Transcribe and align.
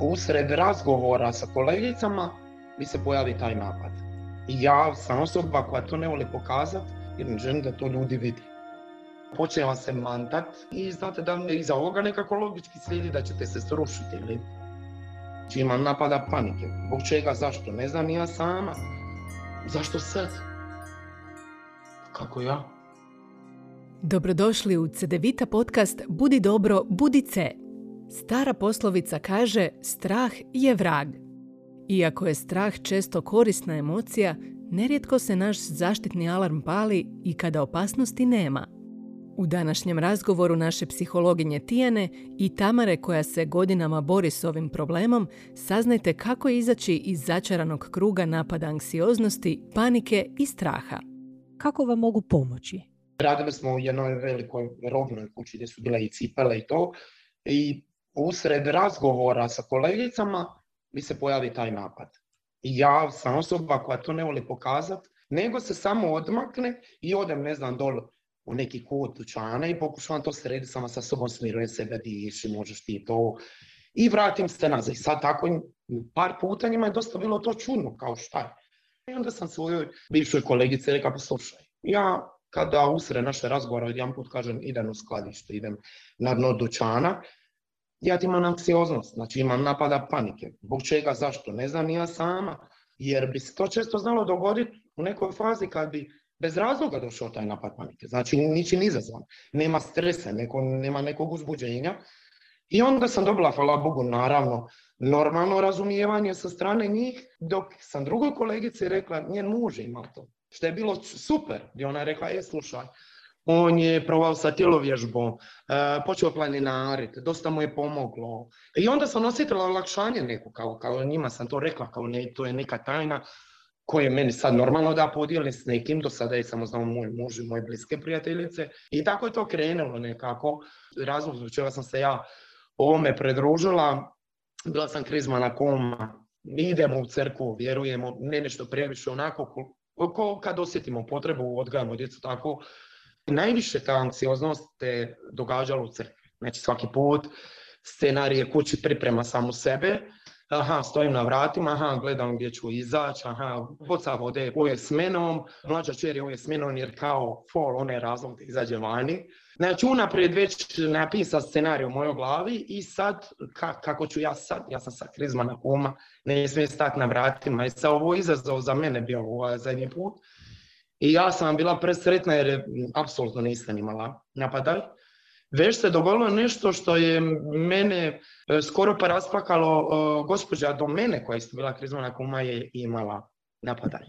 usred 0.00 0.50
razgovora 0.50 1.32
sa 1.32 1.46
kolegicama 1.54 2.30
mi 2.78 2.86
se 2.86 3.04
pojavi 3.04 3.38
taj 3.38 3.54
napad. 3.54 3.90
I 4.48 4.62
ja 4.62 4.94
sam 4.94 5.22
osoba 5.22 5.62
koja 5.62 5.86
to 5.86 5.96
ne 5.96 6.08
voli 6.08 6.26
pokazati 6.32 6.90
jer 7.18 7.28
ne 7.28 7.38
želim 7.38 7.62
da 7.62 7.72
to 7.72 7.86
ljudi 7.86 8.16
vidi. 8.16 8.42
Počela 9.36 9.76
se 9.76 9.92
mandat 9.92 10.44
i 10.70 10.92
znate 10.92 11.22
da 11.22 11.38
iza 11.50 11.74
ovoga 11.74 12.02
nekako 12.02 12.34
logički 12.34 12.78
slijedi 12.78 13.10
da 13.10 13.22
ćete 13.22 13.46
se 13.46 13.60
srušiti. 13.60 14.16
Ili? 14.20 14.38
Znači 15.40 15.60
imam 15.60 15.82
napada 15.82 16.26
panike. 16.30 16.68
Zbog 16.86 17.00
čega, 17.08 17.34
zašto? 17.34 17.72
Ne 17.72 17.88
znam 17.88 18.10
ja 18.10 18.26
sama. 18.26 18.74
Zašto 19.66 19.98
sad? 19.98 20.28
Kako 22.12 22.40
ja? 22.40 22.64
Dobrodošli 24.02 24.76
u 24.76 24.88
CDVita 24.88 25.46
podcast 25.46 26.02
Budi 26.08 26.40
dobro, 26.40 26.84
budi. 26.88 27.24
Stara 28.10 28.54
poslovica 28.54 29.18
kaže 29.18 29.68
strah 29.82 30.32
je 30.52 30.74
vrag. 30.74 31.08
Iako 31.88 32.26
je 32.26 32.34
strah 32.34 32.82
često 32.82 33.22
korisna 33.22 33.76
emocija, 33.76 34.34
nerijetko 34.70 35.18
se 35.18 35.36
naš 35.36 35.58
zaštitni 35.58 36.28
alarm 36.28 36.60
pali 36.60 37.06
i 37.24 37.34
kada 37.34 37.62
opasnosti 37.62 38.26
nema. 38.26 38.66
U 39.36 39.46
današnjem 39.46 39.98
razgovoru 39.98 40.56
naše 40.56 40.86
psihologinje 40.86 41.58
Tijane 41.58 42.08
i 42.38 42.54
Tamare 42.56 42.96
koja 42.96 43.22
se 43.22 43.44
godinama 43.44 44.00
bori 44.00 44.30
s 44.30 44.44
ovim 44.44 44.68
problemom, 44.68 45.28
saznajte 45.54 46.12
kako 46.12 46.48
izaći 46.48 46.96
iz 46.96 47.24
začaranog 47.24 47.88
kruga 47.90 48.26
napada 48.26 48.66
anksioznosti, 48.66 49.62
panike 49.74 50.26
i 50.38 50.46
straha. 50.46 51.00
Kako 51.58 51.84
vam 51.84 51.98
mogu 51.98 52.22
pomoći? 52.22 52.80
Radili 53.18 53.52
smo 53.52 53.74
u 53.74 53.78
jednoj 53.78 54.14
velikoj 54.14 54.68
robnoj 54.90 55.32
kući 55.34 55.56
gdje 55.56 55.66
su 55.66 55.82
bile 55.82 56.04
i 56.04 56.10
cipele 56.10 56.58
i 56.58 56.66
to. 56.66 56.92
I 57.44 57.82
usred 58.14 58.66
razgovora 58.66 59.48
sa 59.48 59.62
kolegicama 59.62 60.60
mi 60.92 61.02
se 61.02 61.20
pojavi 61.20 61.52
taj 61.54 61.70
napad. 61.70 62.08
I 62.62 62.78
ja 62.78 63.10
sam 63.10 63.36
osoba 63.38 63.84
koja 63.84 64.02
to 64.02 64.12
ne 64.12 64.24
voli 64.24 64.46
pokazati, 64.46 65.08
nego 65.30 65.60
se 65.60 65.74
samo 65.74 66.12
odmakne 66.12 66.80
i 67.00 67.14
odem, 67.14 67.42
ne 67.42 67.54
znam, 67.54 67.76
dol 67.76 68.00
u 68.44 68.54
neki 68.54 68.84
kut 68.84 69.18
dućana 69.18 69.66
i 69.66 69.78
pokušavam 69.78 70.22
to 70.22 70.32
srediti 70.32 70.66
sama 70.66 70.88
sa 70.88 71.02
sobom, 71.02 71.28
smirujem 71.28 71.68
sebe, 71.68 71.98
diši, 71.98 72.48
možeš 72.48 72.84
ti 72.84 73.04
to. 73.06 73.36
I 73.94 74.08
vratim 74.08 74.48
se 74.48 74.68
nazad. 74.68 74.94
Sad 74.96 75.20
tako 75.22 75.48
par 76.14 76.34
puta 76.40 76.68
njima 76.68 76.86
je 76.86 76.92
dosta 76.92 77.18
bilo 77.18 77.38
to 77.38 77.54
čudno, 77.54 77.96
kao 77.96 78.16
šta 78.16 78.38
je. 78.38 78.54
I 79.12 79.14
onda 79.14 79.30
sam 79.30 79.48
svojoj 79.48 79.88
bivšoj 80.12 80.42
kolegici 80.42 80.92
rekao, 80.92 81.12
poslušaj, 81.12 81.58
ja 81.82 82.30
kada 82.50 82.86
usred 82.88 83.24
naše 83.24 83.48
razgovora 83.48 83.86
jedan 83.86 84.14
put 84.14 84.28
kažem 84.28 84.58
idem 84.62 84.90
u 84.90 84.94
skladište, 84.94 85.52
idem 85.52 85.76
na 86.18 86.34
dno 86.34 86.52
dućana, 86.52 87.22
ja 88.00 88.18
imam 88.22 88.44
anksioznost, 88.44 89.14
znači 89.14 89.40
imam 89.40 89.62
napada 89.62 90.06
panike. 90.10 90.52
Zbog 90.62 90.82
čega, 90.82 91.14
zašto? 91.14 91.52
Ne 91.52 91.68
znam 91.68 91.90
ja 91.90 92.06
sama. 92.06 92.58
Jer 92.98 93.30
bi 93.32 93.40
se 93.40 93.54
to 93.54 93.68
često 93.68 93.98
znalo 93.98 94.24
dogoditi 94.24 94.82
u 94.96 95.02
nekoj 95.02 95.32
fazi 95.32 95.66
kad 95.66 95.90
bi 95.90 96.10
bez 96.38 96.56
razloga 96.56 96.98
došao 96.98 97.28
taj 97.28 97.46
napad 97.46 97.76
panike. 97.76 98.06
Znači 98.06 98.36
ničim 98.36 98.82
izazvan. 98.82 99.22
Nema 99.52 99.80
stresa, 99.80 100.32
neko, 100.32 100.60
nema 100.60 101.02
nekog 101.02 101.32
uzbuđenja. 101.32 101.94
I 102.68 102.82
onda 102.82 103.08
sam 103.08 103.24
dobila, 103.24 103.50
hvala 103.50 103.76
Bogu, 103.76 104.02
naravno, 104.02 104.68
normalno 104.98 105.60
razumijevanje 105.60 106.34
sa 106.34 106.48
strane 106.48 106.88
njih, 106.88 107.20
dok 107.40 107.64
sam 107.78 108.04
drugoj 108.04 108.34
kolegici 108.34 108.88
rekla, 108.88 109.20
njen 109.28 109.46
muž 109.46 109.78
ima 109.78 110.02
to. 110.14 110.26
Što 110.48 110.66
je 110.66 110.72
bilo 110.72 110.94
super. 111.02 111.60
I 111.74 111.84
ona 111.84 111.98
je 111.98 112.04
rekla, 112.04 112.28
je 112.28 112.42
slušaj, 112.42 112.86
on 113.50 113.78
je 113.78 114.06
probao 114.06 114.34
sa 114.34 114.50
tjelovježbom, 114.50 115.28
e, 115.32 116.00
počeo 116.06 116.30
planinariti, 116.34 117.20
dosta 117.24 117.50
mu 117.50 117.62
je 117.62 117.74
pomoglo. 117.74 118.48
I 118.76 118.88
onda 118.88 119.06
sam 119.06 119.24
osjetila 119.24 119.64
olakšanje 119.64 120.22
neko, 120.22 120.52
kao, 120.52 120.78
kao 120.78 121.04
njima 121.04 121.30
sam 121.30 121.46
to 121.46 121.60
rekla, 121.60 121.90
kao 121.90 122.06
ne, 122.06 122.32
to 122.34 122.46
je 122.46 122.52
neka 122.52 122.78
tajna 122.78 123.24
koje 123.90 124.04
je 124.04 124.10
meni 124.10 124.32
sad 124.32 124.54
normalno 124.54 124.92
da 124.94 125.10
podijelim 125.14 125.52
s 125.52 125.66
nekim, 125.66 126.00
do 126.00 126.10
sada 126.10 126.36
je 126.36 126.44
samo 126.44 126.66
znao 126.66 126.84
moj 126.84 127.08
muž 127.10 127.38
i 127.38 127.46
moje 127.48 127.62
bliske 127.62 128.00
prijateljice. 128.00 128.68
I 128.90 129.04
tako 129.04 129.26
je 129.26 129.32
to 129.32 129.46
krenulo 129.46 129.98
nekako. 129.98 130.60
Razlog 131.06 131.36
zbog 131.36 131.50
čega 131.50 131.70
sam 131.70 131.82
se 131.82 132.00
ja 132.00 132.22
ovome 132.76 133.16
predružila, 133.16 134.12
bila 134.64 134.88
sam 134.88 135.04
krizmana 135.04 135.54
koma, 135.54 136.24
idemo 136.44 137.00
u 137.00 137.06
crkvu, 137.06 137.56
vjerujemo, 137.58 138.16
ne 138.20 138.40
nešto 138.40 138.64
previše 138.64 139.10
onako, 139.10 139.74
ko 139.94 140.40
kad 140.40 140.58
osjetimo 140.58 141.06
potrebu, 141.06 141.58
odgajamo 141.58 141.96
djecu 141.96 142.20
tako, 142.20 142.62
Najviše 143.30 143.80
ta 143.80 143.92
anksioznost 143.92 144.78
te 144.78 145.16
događala 145.32 145.82
u 145.82 145.88
crkvi. 145.88 146.30
Znači 146.38 146.60
svaki 146.60 146.86
put 146.94 147.26
scenarije 147.82 148.50
kući 148.50 148.82
priprema 148.82 149.24
samu 149.24 149.52
sebe, 149.52 150.00
aha, 150.48 150.82
stojim 150.82 151.12
na 151.12 151.22
vratima, 151.22 151.72
aha, 151.72 151.98
gledam 152.00 152.36
gdje 152.36 152.52
ću 152.52 152.70
izaći, 152.70 153.22
aha, 153.24 153.66
boca 153.88 154.14
vode, 154.14 154.52
ovo 154.56 154.66
je 154.66 154.76
s 154.76 154.90
menom, 154.90 155.44
mlađa 155.68 155.94
čer 155.94 156.20
ovo 156.20 156.30
je 156.30 156.36
s 156.36 156.46
menom 156.46 156.76
jer 156.76 156.98
kao 156.98 157.44
fall, 157.52 157.76
on 157.76 157.90
je 157.90 158.00
razlog 158.00 158.38
da 158.38 158.44
izađe 158.44 158.76
vani. 158.76 159.26
Znači, 159.56 159.86
unaprijed 159.86 160.34
već 160.34 160.78
napisa 160.78 161.40
scenarij 161.40 161.84
u 161.84 161.90
mojoj 161.90 162.14
glavi 162.14 162.64
i 162.68 162.82
sad, 162.82 163.28
kako 163.84 164.06
ću 164.06 164.20
ja 164.20 164.34
sad, 164.34 164.64
ja 164.70 164.80
sam 164.80 164.92
sad 164.92 165.08
krizma 165.14 165.42
na 165.42 165.60
kuma, 165.60 165.96
ne 166.24 166.48
smijem 166.48 166.68
stati 166.68 166.98
na 166.98 167.06
vratima 167.06 167.66
i 167.66 167.70
sad 167.70 167.90
ovo 167.90 168.14
izazov 168.14 168.60
za 168.60 168.74
mene 168.74 169.00
bio 169.00 169.20
ovaj 169.20 169.58
zadnji 169.58 169.90
put. 169.90 170.14
I 171.00 171.12
ja 171.12 171.32
sam 171.32 171.56
bila 171.56 171.80
presretna 171.80 172.34
jer 172.34 172.64
apsolutno 172.94 173.40
nisam 173.40 173.78
imala 173.78 174.20
napadaj. 174.34 174.80
Već 175.50 175.80
se 175.80 175.90
dogodilo 175.90 176.28
nešto 176.28 176.72
što 176.72 176.96
je 176.96 177.20
mene 177.54 178.20
e, 178.48 178.62
skoro 178.62 178.96
pa 179.00 179.08
rasplakalo 179.08 179.80
e, 179.80 180.26
gospođa 180.26 180.72
do 180.72 180.86
mene 180.86 181.24
koja 181.24 181.36
je 181.36 181.42
bila 181.52 181.74
krizmana 181.74 182.14
kuma 182.14 182.40
je 182.40 182.70
imala 182.72 183.28
napadaj. 183.62 184.00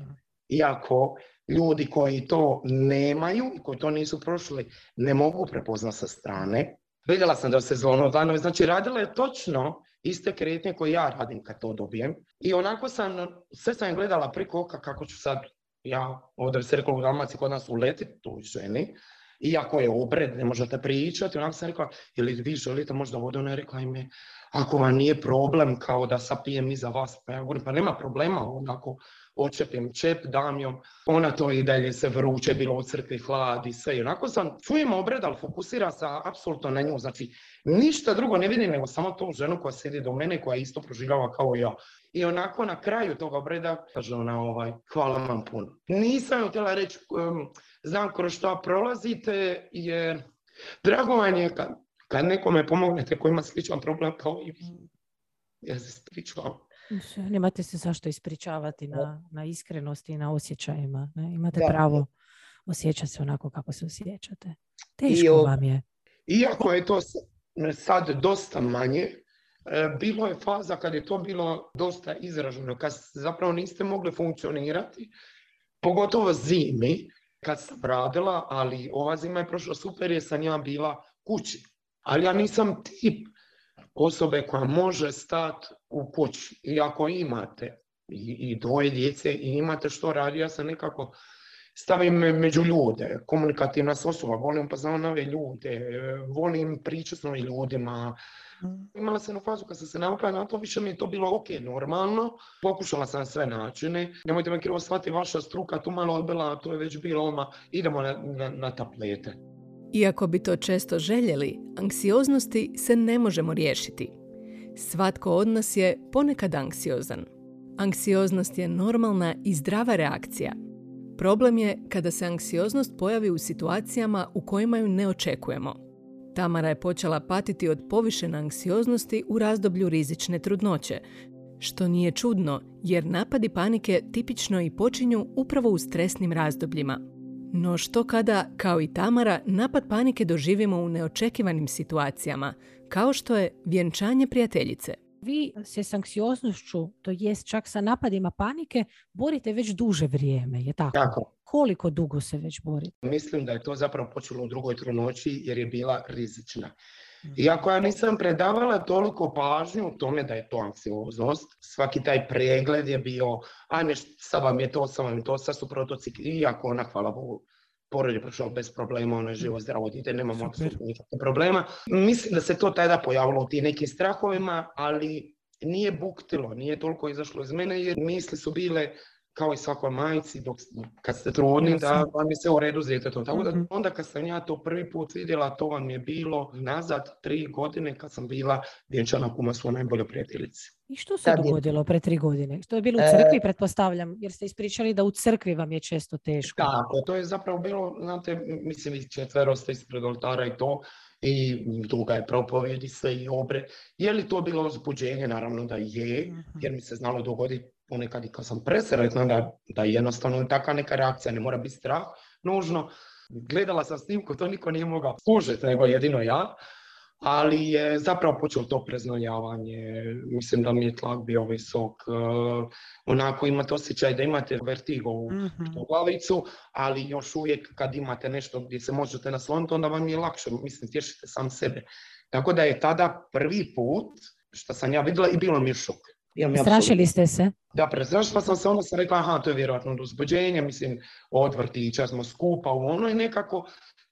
Iako 0.50 1.16
ljudi 1.58 1.86
koji 1.86 2.28
to 2.28 2.62
nemaju 2.66 3.52
i 3.56 3.64
koji 3.64 3.80
to 3.80 3.90
nisu 3.90 4.20
prošli 4.20 4.70
ne 4.96 5.14
mogu 5.14 5.46
prepoznati 5.46 5.98
sa 5.98 6.08
strane. 6.08 6.76
Vidjela 7.08 7.36
sam 7.36 7.52
da 7.52 7.62
se 7.62 7.76
zlono 7.76 8.10
dano, 8.10 8.38
znači 8.38 8.66
radila 8.66 9.00
je 9.00 9.14
točno 9.14 9.82
iste 10.04 10.36
kretnje 10.36 10.74
koje 10.74 10.92
ja 10.92 11.10
radim 11.10 11.44
kad 11.44 11.60
to 11.62 11.74
dobijem. 11.74 12.16
I 12.40 12.54
onako 12.54 12.90
sam, 12.90 13.28
sve 13.54 13.74
sam 13.74 13.96
gledala 13.96 14.32
preko 14.32 14.62
oka 14.62 14.82
kako 14.82 15.06
ću 15.06 15.18
sad 15.18 15.38
ja 15.84 16.22
ovdje 16.36 16.64
se 16.64 16.84
u 16.88 17.02
Dalmaciji 17.02 17.38
kod 17.38 17.52
nas 17.52 17.70
uleti 17.70 18.06
toj 18.22 18.42
ženi, 18.42 18.96
iako 19.40 19.80
je 19.80 19.90
obred, 19.90 20.38
ne 20.38 20.46
možete 20.46 20.82
pričati, 20.82 21.38
onako 21.38 21.54
sam 21.54 21.68
rekla, 21.68 21.90
ili 22.16 22.34
vi 22.34 22.56
želite 22.56 22.94
možda 22.94 23.18
vodu, 23.18 23.40
ona 23.40 23.50
je 23.50 23.56
rekla 23.56 23.80
ime, 23.80 24.10
ako 24.52 24.78
vam 24.78 24.96
nije 24.96 25.22
problem 25.22 25.80
kao 25.80 26.06
da 26.06 26.18
sapijem 26.18 26.72
iza 26.72 26.90
vas, 26.90 27.18
pa 27.26 27.34
ja 27.34 27.42
govorim, 27.42 27.64
pa 27.64 27.72
nema 27.72 27.96
problema, 27.98 28.42
onako 28.44 28.98
očepim 29.36 29.94
čep, 29.94 30.26
dam 30.26 30.60
jom, 30.60 30.82
ona 31.06 31.32
to 31.32 31.52
i 31.52 31.64
dalje 31.64 31.94
se 31.94 32.10
vruće, 32.10 32.54
bilo 32.54 32.76
u 32.76 32.84
crkvi 32.84 33.18
hladi, 33.18 33.74
sve. 33.74 33.98
I 33.98 34.02
onako 34.02 34.28
sam, 34.28 34.58
čujem 34.64 34.94
obred, 34.94 35.24
ali 35.24 35.38
fokusira 35.42 35.92
se 35.92 36.06
apsolutno 36.26 36.70
na 36.70 36.82
nju, 36.82 37.00
znači 37.00 37.34
ništa 37.66 38.14
drugo 38.14 38.38
ne 38.38 38.48
vidim 38.48 38.72
nego 38.72 38.88
samo 38.88 39.12
tu 39.12 39.32
ženu 39.34 39.60
koja 39.62 39.72
sjedi 39.72 40.02
do 40.02 40.14
mene, 40.14 40.42
koja 40.42 40.58
isto 40.58 40.82
proživljava 40.82 41.32
kao 41.32 41.56
ja. 41.56 41.76
I 42.14 42.26
onako 42.26 42.66
na 42.66 42.82
kraju 42.82 43.16
toga 43.16 43.38
obreda 43.38 43.86
kaže 43.94 44.16
ona 44.16 44.42
ovaj, 44.42 44.72
hvala 44.94 45.26
vam 45.28 45.46
puno. 45.46 45.78
Nisam 45.88 46.40
joj 46.40 46.50
htjela 46.50 46.74
reći, 46.74 47.00
znam 47.84 48.14
kroz 48.14 48.34
što 48.34 48.62
prolazite, 48.64 49.70
jer 49.72 50.24
drago 50.84 51.16
vam 51.16 51.36
je 51.36 51.56
kad, 51.56 51.70
kad 52.08 52.26
nekome 52.26 52.68
pomognete 52.68 53.20
koji 53.20 53.32
ima 53.32 53.44
sličan 53.44 53.80
problem 53.82 54.18
kao 54.18 54.42
i 54.46 54.52
vi. 54.52 54.90
Ja 55.62 55.80
se 55.80 55.88
ispričavam. 55.88 56.71
Nemate 57.30 57.64
se 57.64 57.78
zašto 57.78 58.10
ispričavati 58.10 58.88
na, 58.88 59.24
na 59.32 59.46
iskrenosti 59.46 60.12
i 60.12 60.18
na 60.18 60.34
osjećajima. 60.34 61.12
Ne? 61.16 61.34
Imate 61.34 61.60
pravo 61.68 62.06
osjećati 62.66 63.08
se 63.08 63.22
onako 63.22 63.50
kako 63.50 63.72
se 63.72 63.86
osjećate. 63.86 64.56
Teško 64.96 65.34
vam 65.34 65.64
je. 65.64 65.82
Iako 66.28 66.74
je 66.74 66.86
to 66.86 67.00
sad 67.74 68.22
dosta 68.22 68.62
manje, 68.62 69.02
e, 69.66 69.90
bilo 70.00 70.28
je 70.28 70.36
faza 70.36 70.76
kad 70.76 70.94
je 70.94 71.06
to 71.06 71.18
bilo 71.18 71.72
dosta 71.74 72.16
izraženo, 72.16 72.78
kad 72.78 72.94
zapravo 73.14 73.54
niste 73.54 73.84
mogli 73.84 74.12
funkcionirati, 74.12 75.12
pogotovo 75.80 76.34
zimi, 76.34 77.10
kad 77.40 77.62
sam 77.62 77.82
radila, 77.84 78.48
ali 78.50 78.90
ova 78.94 79.18
zima 79.18 79.40
je 79.40 79.48
prošla 79.48 79.76
super 79.76 80.12
jer 80.12 80.24
sam 80.24 80.42
ja 80.42 80.58
bila 80.58 81.04
kući. 81.24 81.64
Ali 82.02 82.26
ja 82.26 82.34
nisam 82.34 82.84
tip 82.84 83.28
osobe 83.94 84.48
koja 84.48 84.64
može 84.64 85.12
stati 85.12 85.68
u 85.90 86.12
kući. 86.12 86.60
I 86.64 86.82
ako 86.82 87.08
imate 87.08 87.82
i, 88.08 88.38
i 88.40 88.60
dvoje 88.60 88.90
djece 88.90 89.34
i 89.34 89.58
imate 89.58 89.90
što 89.90 90.14
radi, 90.14 90.40
ja 90.40 90.50
sam 90.50 90.68
nekako 90.68 91.14
stavim 91.74 92.14
među 92.14 92.64
ljude, 92.64 93.20
komunikativna 93.26 93.92
osoba, 94.06 94.36
volim 94.36 94.70
poznao 94.70 94.98
nove 94.98 95.26
ljude, 95.26 95.80
volim 96.36 96.80
pričati 96.84 97.22
s 97.22 97.24
novim 97.24 97.46
ljudima. 97.46 98.16
Mm. 98.64 99.00
Imala 99.00 99.20
sam 99.20 99.38
u 99.38 99.40
fazu 99.40 99.66
kad 99.66 99.78
sam 99.78 99.88
se 99.88 100.00
navukla 100.00 100.32
na 100.32 100.46
to, 100.46 100.58
više 100.58 100.82
mi 100.82 100.90
je 100.90 100.98
to 100.98 101.08
bilo 101.08 101.36
ok, 101.36 101.50
normalno. 101.60 102.38
Pokušala 102.62 103.06
sam 103.06 103.26
sve 103.26 103.46
načine. 103.46 104.14
Nemojte 104.26 104.50
me 104.50 104.62
krivo 104.62 104.80
shvatiti, 104.80 105.12
vaša 105.12 105.42
struka 105.42 105.82
tu 105.82 105.92
malo 105.92 106.14
odbila, 106.14 106.60
to 106.60 106.72
je 106.72 106.78
već 106.78 107.02
bilo 107.02 107.24
odmah, 107.24 107.48
idemo 107.72 108.02
na, 108.02 108.18
na, 108.24 108.50
na 108.50 108.76
tablete. 108.76 109.51
Iako 109.94 110.28
bi 110.28 110.40
to 110.40 110.56
često 110.56 111.00
željeli, 111.00 111.60
anksioznosti 111.78 112.72
se 112.76 112.96
ne 112.96 113.20
možemo 113.20 113.54
riješiti. 113.54 114.10
Svatko 114.76 115.32
od 115.32 115.48
nas 115.48 115.78
je 115.78 115.98
ponekad 116.12 116.56
anksiozan. 116.56 117.26
Anksioznost 117.78 118.58
je 118.58 118.68
normalna 118.68 119.36
i 119.44 119.54
zdrava 119.54 119.96
reakcija. 119.96 120.54
Problem 121.18 121.58
je 121.58 121.78
kada 121.90 122.12
se 122.12 122.26
anksioznost 122.26 122.94
pojavi 122.98 123.30
u 123.30 123.38
situacijama 123.38 124.28
u 124.34 124.42
kojima 124.42 124.78
ju 124.78 124.88
ne 124.88 125.08
očekujemo. 125.08 125.76
Tamara 126.36 126.70
je 126.70 126.80
počela 126.80 127.20
patiti 127.20 127.70
od 127.70 127.80
povišene 127.90 128.38
anksioznosti 128.38 129.24
u 129.28 129.40
razdoblju 129.40 129.90
rizične 129.90 130.40
trudnoće, 130.40 131.00
što 131.60 131.88
nije 131.88 132.12
čudno 132.12 132.62
jer 132.84 133.06
napadi 133.06 133.50
panike 133.50 134.02
tipično 134.12 134.62
i 134.62 134.70
počinju 134.70 135.28
upravo 135.36 135.70
u 135.70 135.78
stresnim 135.78 136.32
razdobljima. 136.32 137.00
No 137.54 137.78
što 137.78 138.08
kada, 138.08 138.50
kao 138.58 138.82
i 138.82 138.94
Tamara, 138.94 139.40
napad 139.46 139.90
panike 139.90 140.26
doživimo 140.26 140.78
u 140.78 140.90
neočekivanim 140.90 141.68
situacijama, 141.68 142.54
kao 142.90 143.14
što 143.14 143.38
je 143.38 143.62
vjenčanje 143.66 144.28
prijateljice? 144.28 144.94
Vi 145.22 145.52
se 145.64 145.84
s 145.84 145.94
anksioznošću, 145.94 146.90
to 147.02 147.12
jest 147.14 147.48
čak 147.48 147.68
sa 147.68 147.82
napadima 147.82 148.32
panike, 148.32 148.84
borite 149.14 149.54
već 149.54 149.70
duže 149.70 150.08
vrijeme, 150.08 150.62
je 150.62 150.74
tako? 150.74 150.92
Tako. 150.92 151.38
Koliko 151.44 151.90
dugo 151.90 152.22
se 152.22 152.38
već 152.38 152.62
borite? 152.62 152.98
Mislim 153.02 153.46
da 153.46 153.52
je 153.52 153.64
to 153.64 153.76
zapravo 153.76 154.10
počelo 154.14 154.44
u 154.44 154.48
drugoj 154.48 154.76
trudnoći 154.76 155.42
jer 155.44 155.58
je 155.58 155.66
bila 155.66 156.04
rizična. 156.08 156.70
Iako 157.38 157.72
ja 157.72 157.80
nisam 157.80 158.18
predavala 158.18 158.80
toliko 158.80 159.34
pažnju 159.34 159.88
u 159.88 159.98
tome 159.98 160.24
da 160.24 160.34
je 160.34 160.50
to 160.50 160.58
anksioznost, 160.58 161.58
svaki 161.60 162.04
taj 162.04 162.28
pregled 162.28 162.88
je 162.88 162.98
bio, 162.98 163.40
ajme, 163.68 163.94
sad 164.18 164.44
vam 164.44 164.60
je 164.60 164.72
to, 164.72 164.88
sad 164.88 165.06
vam 165.06 165.18
je 165.18 165.24
to, 165.24 165.38
sad 165.38 165.58
su 165.58 165.70
protocikli, 165.70 166.24
iako 166.24 166.68
ona, 166.68 166.84
hvala 166.84 167.12
Bogu, 167.12 167.42
porod 167.92 168.14
je 168.14 168.22
prošao 168.22 168.50
bez 168.50 168.74
problema, 168.74 169.18
ono 169.18 169.30
je 169.30 169.36
živo 169.36 169.60
zdravo 169.60 169.90
dite, 169.90 170.14
nemamo 170.14 170.46
apsolutno 170.46 170.86
nikakve 170.86 171.20
problema. 171.20 171.64
Mislim 171.88 172.34
da 172.34 172.42
se 172.42 172.58
to 172.58 172.70
tada 172.70 173.02
pojavilo 173.06 173.42
u 173.42 173.48
tim 173.48 173.64
nekim 173.64 173.88
strahovima, 173.88 174.68
ali 174.76 175.36
nije 175.62 175.92
buktilo, 175.92 176.54
nije 176.54 176.80
toliko 176.80 177.10
izašlo 177.10 177.44
iz 177.44 177.52
mene 177.52 177.84
jer 177.84 177.98
misli 177.98 178.38
su 178.38 178.52
bile 178.52 178.92
kao 179.34 179.54
i 179.54 179.58
svakoj 179.58 179.90
majci, 179.90 180.42
dok, 180.42 180.58
kad 181.02 181.18
ste 181.18 181.32
trudni, 181.32 181.78
da 181.80 181.92
vam 182.14 182.30
je 182.30 182.36
sve 182.36 182.52
u 182.52 182.60
redu 182.60 182.82
s 182.82 182.88
djetetom. 182.88 183.26
Tako 183.26 183.44
da 183.44 183.50
mhm. 183.50 183.64
onda 183.70 183.90
kad 183.90 184.08
sam 184.08 184.26
ja 184.26 184.40
to 184.40 184.64
prvi 184.64 184.92
put 184.92 185.16
vidjela, 185.16 185.56
to 185.56 185.68
vam 185.68 185.90
je 185.90 186.00
bilo 186.00 186.52
nazad 186.54 187.22
tri 187.22 187.48
godine 187.48 187.98
kad 187.98 188.14
sam 188.14 188.28
bila 188.28 188.62
vjenčana 188.90 189.36
kuma 189.36 189.54
svoj 189.54 189.74
najboljoj 189.74 190.08
prijateljici. 190.08 190.72
I 190.88 190.96
što 190.96 191.18
se 191.18 191.34
dogodilo 191.44 191.84
pre 191.84 192.00
tri 192.00 192.18
godine? 192.18 192.60
To 192.68 192.76
je 192.76 192.82
bilo 192.82 192.98
u 192.98 193.08
crkvi, 193.12 193.38
e, 193.38 193.42
pretpostavljam, 193.42 194.16
jer 194.20 194.32
ste 194.32 194.46
ispričali 194.46 194.94
da 194.94 195.04
u 195.04 195.12
crkvi 195.12 195.56
vam 195.56 195.72
je 195.72 195.80
često 195.80 196.18
teško. 196.18 196.58
Tako, 196.58 197.02
to 197.06 197.16
je 197.16 197.24
zapravo 197.24 197.60
bilo, 197.60 197.98
znate, 198.02 198.36
mislim, 198.64 199.10
četvero 199.10 199.56
ste 199.56 199.72
ispred 199.72 200.04
oltara 200.04 200.46
i 200.46 200.58
to, 200.58 200.82
i 201.22 201.64
duga 201.88 202.14
je 202.14 202.26
propovjedi 202.26 202.88
sve 202.88 203.16
i 203.16 203.28
obre. 203.30 203.66
Je 203.98 204.14
li 204.14 204.28
to 204.28 204.42
bilo 204.42 204.68
uzbuđenje? 204.68 205.28
Naravno 205.28 205.66
da 205.66 205.76
je, 205.76 206.28
mhm. 206.32 206.60
jer 206.62 206.72
mi 206.72 206.82
se 206.82 206.96
znalo 206.96 207.22
dogoditi 207.22 207.66
ponekad 207.92 208.26
i 208.26 208.32
kad 208.32 208.46
sam 208.46 208.64
presretna 208.64 209.26
da, 209.26 209.52
da 209.76 209.84
jednostavno 209.84 210.44
takva 210.44 210.74
neka 210.74 210.96
reakcija 210.96 211.32
ne 211.32 211.40
mora 211.40 211.58
biti 211.58 211.76
strah 211.76 212.04
nužno. 212.44 212.90
Gledala 213.30 213.84
sam 213.84 213.98
snimku, 213.98 214.36
to 214.36 214.48
niko 214.48 214.72
nije 214.72 214.86
mogao 214.86 215.18
služiti, 215.24 215.66
nego 215.66 215.86
jedino 215.86 216.22
ja. 216.22 216.56
Ali 217.24 217.70
je 217.70 218.00
zapravo 218.00 218.38
počelo 218.42 218.66
to 218.66 218.86
preznojavanje. 218.86 220.04
Mislim 220.26 220.64
da 220.64 220.74
mi 220.74 220.86
je 220.86 220.96
tlak 220.96 221.20
bio 221.26 221.44
visok. 221.46 221.92
Uh, 222.08 222.72
onako 223.06 223.48
imate 223.48 223.74
osjećaj 223.74 224.14
da 224.14 224.24
imate 224.24 224.60
vertigo 224.66 225.10
u 225.10 225.32
mm 225.32 225.50
glavicu, 225.88 226.46
ali 226.72 227.10
još 227.10 227.36
uvijek 227.36 227.76
kad 227.76 227.96
imate 227.96 228.30
nešto 228.30 228.60
gdje 228.60 228.80
se 228.80 228.92
možete 228.92 229.32
nasloniti, 229.32 229.74
onda 229.74 229.88
vam 229.88 230.08
je 230.08 230.18
lakše. 230.18 230.50
Mislim, 230.64 230.92
tješite 230.92 231.28
sam 231.28 231.50
sebe. 231.50 231.84
Tako 232.30 232.54
da 232.54 232.64
je 232.64 232.80
tada 232.80 233.28
prvi 233.32 233.74
put 233.76 234.20
što 234.52 234.74
sam 234.74 234.94
ja 234.94 235.02
vidjela 235.02 235.30
i 235.30 235.38
bilo 235.38 235.60
mi 235.60 235.70
je 235.70 235.74
šok. 235.74 236.11
Strašili 236.62 237.06
ste 237.06 237.28
se? 237.28 237.52
Da, 237.74 237.88
prestrašila 237.92 238.42
sam 238.42 238.56
se, 238.56 238.70
onda 238.70 238.82
sam 238.82 239.00
rekla, 239.00 239.18
aha, 239.18 239.40
to 239.40 239.50
je 239.50 239.56
vjerojatno 239.56 239.92
od 239.92 240.00
uzbuđenja, 240.00 240.62
mislim, 240.62 241.00
od 241.32 241.56
vrtića 241.56 242.08
smo 242.08 242.24
skupa 242.24 242.72
u 242.72 242.80
ono 242.80 243.10
i 243.10 243.14
nekako 243.14 243.66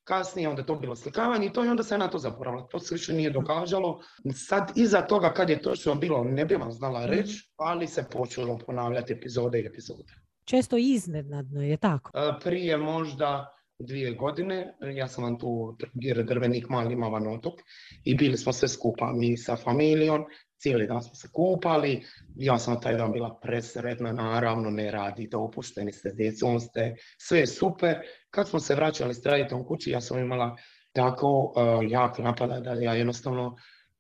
kasnije 0.03 0.49
onda 0.49 0.63
to 0.63 0.75
bilo 0.75 0.95
slikavanje 0.95 1.47
i 1.47 1.53
to 1.53 1.65
i 1.65 1.67
onda 1.67 1.83
se 1.83 1.97
na 1.97 2.07
to 2.07 2.17
zaboravila. 2.17 2.67
To 2.67 2.79
se 2.79 2.95
više 2.95 3.13
nije 3.13 3.29
događalo. 3.29 4.01
Sad 4.33 4.71
iza 4.75 5.01
toga 5.01 5.33
kad 5.33 5.49
je 5.49 5.61
točno 5.61 5.95
bilo, 5.95 6.23
ne 6.23 6.45
bi 6.45 6.55
vam 6.55 6.71
znala 6.71 6.99
mhm. 6.99 7.09
reći, 7.09 7.51
ali 7.57 7.87
se 7.87 8.03
počelo 8.11 8.57
ponavljati 8.57 9.13
epizode 9.13 9.59
i 9.59 9.65
epizode. 9.65 10.13
Često 10.45 10.77
iznenadno, 10.77 11.61
je 11.61 11.77
tako? 11.77 12.11
E, 12.13 12.39
prije 12.43 12.77
možda 12.77 13.58
dvije 13.79 14.11
godine, 14.11 14.73
ja 14.95 15.07
sam 15.07 15.23
vam 15.23 15.39
tu 15.39 15.77
drvenik 16.27 16.69
mali 16.69 16.95
Mavan 16.95 17.27
otok 17.27 17.53
i 18.03 18.15
bili 18.15 18.37
smo 18.37 18.53
sve 18.53 18.67
skupa, 18.67 19.11
mi 19.13 19.37
sa 19.37 19.55
familijom, 19.55 20.25
cijeli 20.57 20.87
dan 20.87 21.01
smo 21.01 21.15
se 21.15 21.27
kupali, 21.33 22.03
ja 22.35 22.57
sam 22.57 22.81
taj 22.81 22.97
dan 22.97 23.11
bila 23.11 23.39
presretna, 23.43 24.11
naravno 24.11 24.69
ne 24.69 24.91
radite, 24.91 25.37
opušteni 25.37 25.91
ste, 25.91 26.11
djecom 26.13 26.59
ste, 26.59 26.95
sve 27.17 27.39
je 27.39 27.47
super. 27.47 27.97
Kad 28.29 28.49
smo 28.49 28.59
se 28.59 28.75
vraćali 28.75 29.13
s 29.13 29.21
trajetom 29.21 29.65
kući, 29.65 29.91
ja 29.91 30.01
sam 30.01 30.19
imala 30.19 30.55
tako 30.91 31.27
uh, 31.27 31.91
jak 31.91 32.17
napada 32.17 32.59
da 32.59 32.73
ja 32.73 32.93
jednostavno, 32.93 33.55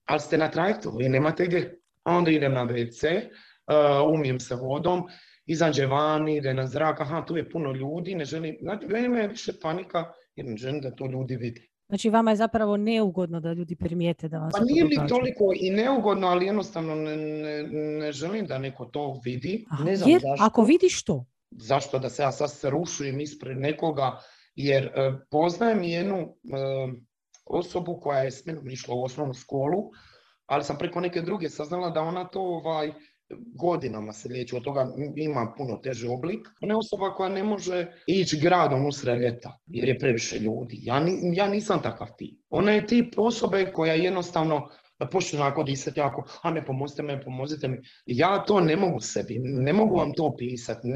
ali 0.05 0.19
ste 0.19 0.37
na 0.37 0.51
trajektu, 0.51 0.91
vi 0.97 1.09
nemate 1.09 1.45
gdje. 1.45 1.79
Onda 2.03 2.31
idem 2.31 2.53
na 2.53 2.65
WC, 2.65 3.21
uh, 3.23 4.13
umijem 4.13 4.39
se 4.39 4.55
vodom, 4.55 5.03
izađe 5.49 5.85
van, 5.85 6.27
ide 6.29 6.53
na 6.53 6.67
zrak, 6.67 7.01
aha, 7.01 7.23
tu 7.25 7.37
je 7.37 7.49
puno 7.49 7.71
ljudi, 7.71 8.15
ne 8.15 8.25
želim, 8.25 8.57
znači, 8.61 8.87
meni 8.87 9.17
je 9.17 9.27
više 9.27 9.53
panika 9.61 10.05
jer 10.35 10.45
ne 10.45 10.57
želim 10.57 10.81
da 10.81 10.95
to 10.95 11.07
ljudi 11.07 11.35
vidi. 11.35 11.69
Znači 11.89 12.09
vama 12.09 12.31
je 12.31 12.35
zapravo 12.35 12.77
neugodno 12.77 13.39
da 13.39 13.53
ljudi 13.53 13.75
primijete 13.75 14.27
da 14.27 14.39
vas... 14.39 14.53
Pa 14.57 14.63
nije 14.63 14.85
mi 14.85 15.07
toliko 15.07 15.51
i 15.55 15.69
neugodno, 15.69 16.27
ali 16.27 16.45
jednostavno 16.45 16.95
ne, 16.95 17.17
ne, 17.17 17.63
ne 17.99 18.11
želim 18.11 18.45
da 18.45 18.57
neko 18.57 18.85
to 18.85 19.21
vidi. 19.25 19.65
ne 19.85 19.95
znam 19.95 20.09
jer, 20.09 20.21
zašto. 20.21 20.45
Ako 20.45 20.63
vidiš 20.63 21.03
to? 21.03 21.25
Zašto 21.51 21.99
da 21.99 22.09
se 22.09 22.23
ja 22.23 22.31
sad 22.31 22.51
se 22.51 22.69
rušujem 22.69 23.19
ispred 23.19 23.57
nekoga, 23.57 24.19
jer 24.55 24.85
e, 24.85 25.11
poznajem 25.31 25.83
jednu 25.83 26.17
e, 26.17 26.27
osobu 27.45 27.99
koja 28.01 28.19
je 28.19 28.31
s 28.31 28.45
menom 28.45 28.69
išla 28.69 28.95
u 28.95 29.03
osnovnu 29.03 29.33
školu, 29.33 29.91
ali 30.45 30.63
sam 30.63 30.77
preko 30.77 30.99
neke 30.99 31.21
druge 31.21 31.49
saznala 31.49 31.89
da 31.89 32.01
ona 32.01 32.27
to 32.27 32.41
ovaj, 32.41 32.93
godinama 33.55 34.13
se 34.13 34.29
liječi, 34.29 34.55
od 34.55 34.63
toga 34.63 34.93
ima 35.15 35.53
puno 35.57 35.77
teži 35.77 36.07
oblik. 36.07 36.47
Ona 36.61 36.73
je 36.73 36.77
osoba 36.77 37.13
koja 37.13 37.29
ne 37.29 37.43
može 37.43 37.87
ići 38.07 38.39
gradom 38.39 38.85
usred 38.85 39.21
ljeta 39.21 39.59
jer 39.67 39.87
je 39.87 39.99
previše 39.99 40.39
ljudi. 40.39 40.79
Ja, 40.81 41.05
ja 41.33 41.47
nisam 41.47 41.81
takav 41.81 42.07
tip. 42.17 42.39
Ona 42.49 42.71
je 42.71 42.87
tip 42.87 43.13
osobe 43.17 43.71
koja 43.73 43.93
jednostavno 43.93 44.69
počne 45.11 45.41
onako 45.41 45.63
disati 45.63 45.99
jako, 45.99 46.23
a 46.41 46.51
ne 46.51 46.65
pomozite 46.65 47.03
me, 47.03 47.21
pomozite 47.21 47.67
mi. 47.67 47.77
Ja 48.05 48.43
to 48.43 48.59
ne 48.59 48.75
mogu 48.75 48.99
sebi, 48.99 49.39
ne 49.39 49.73
mogu 49.73 49.95
vam 49.95 50.13
to 50.13 50.35
pisati. 50.37 50.87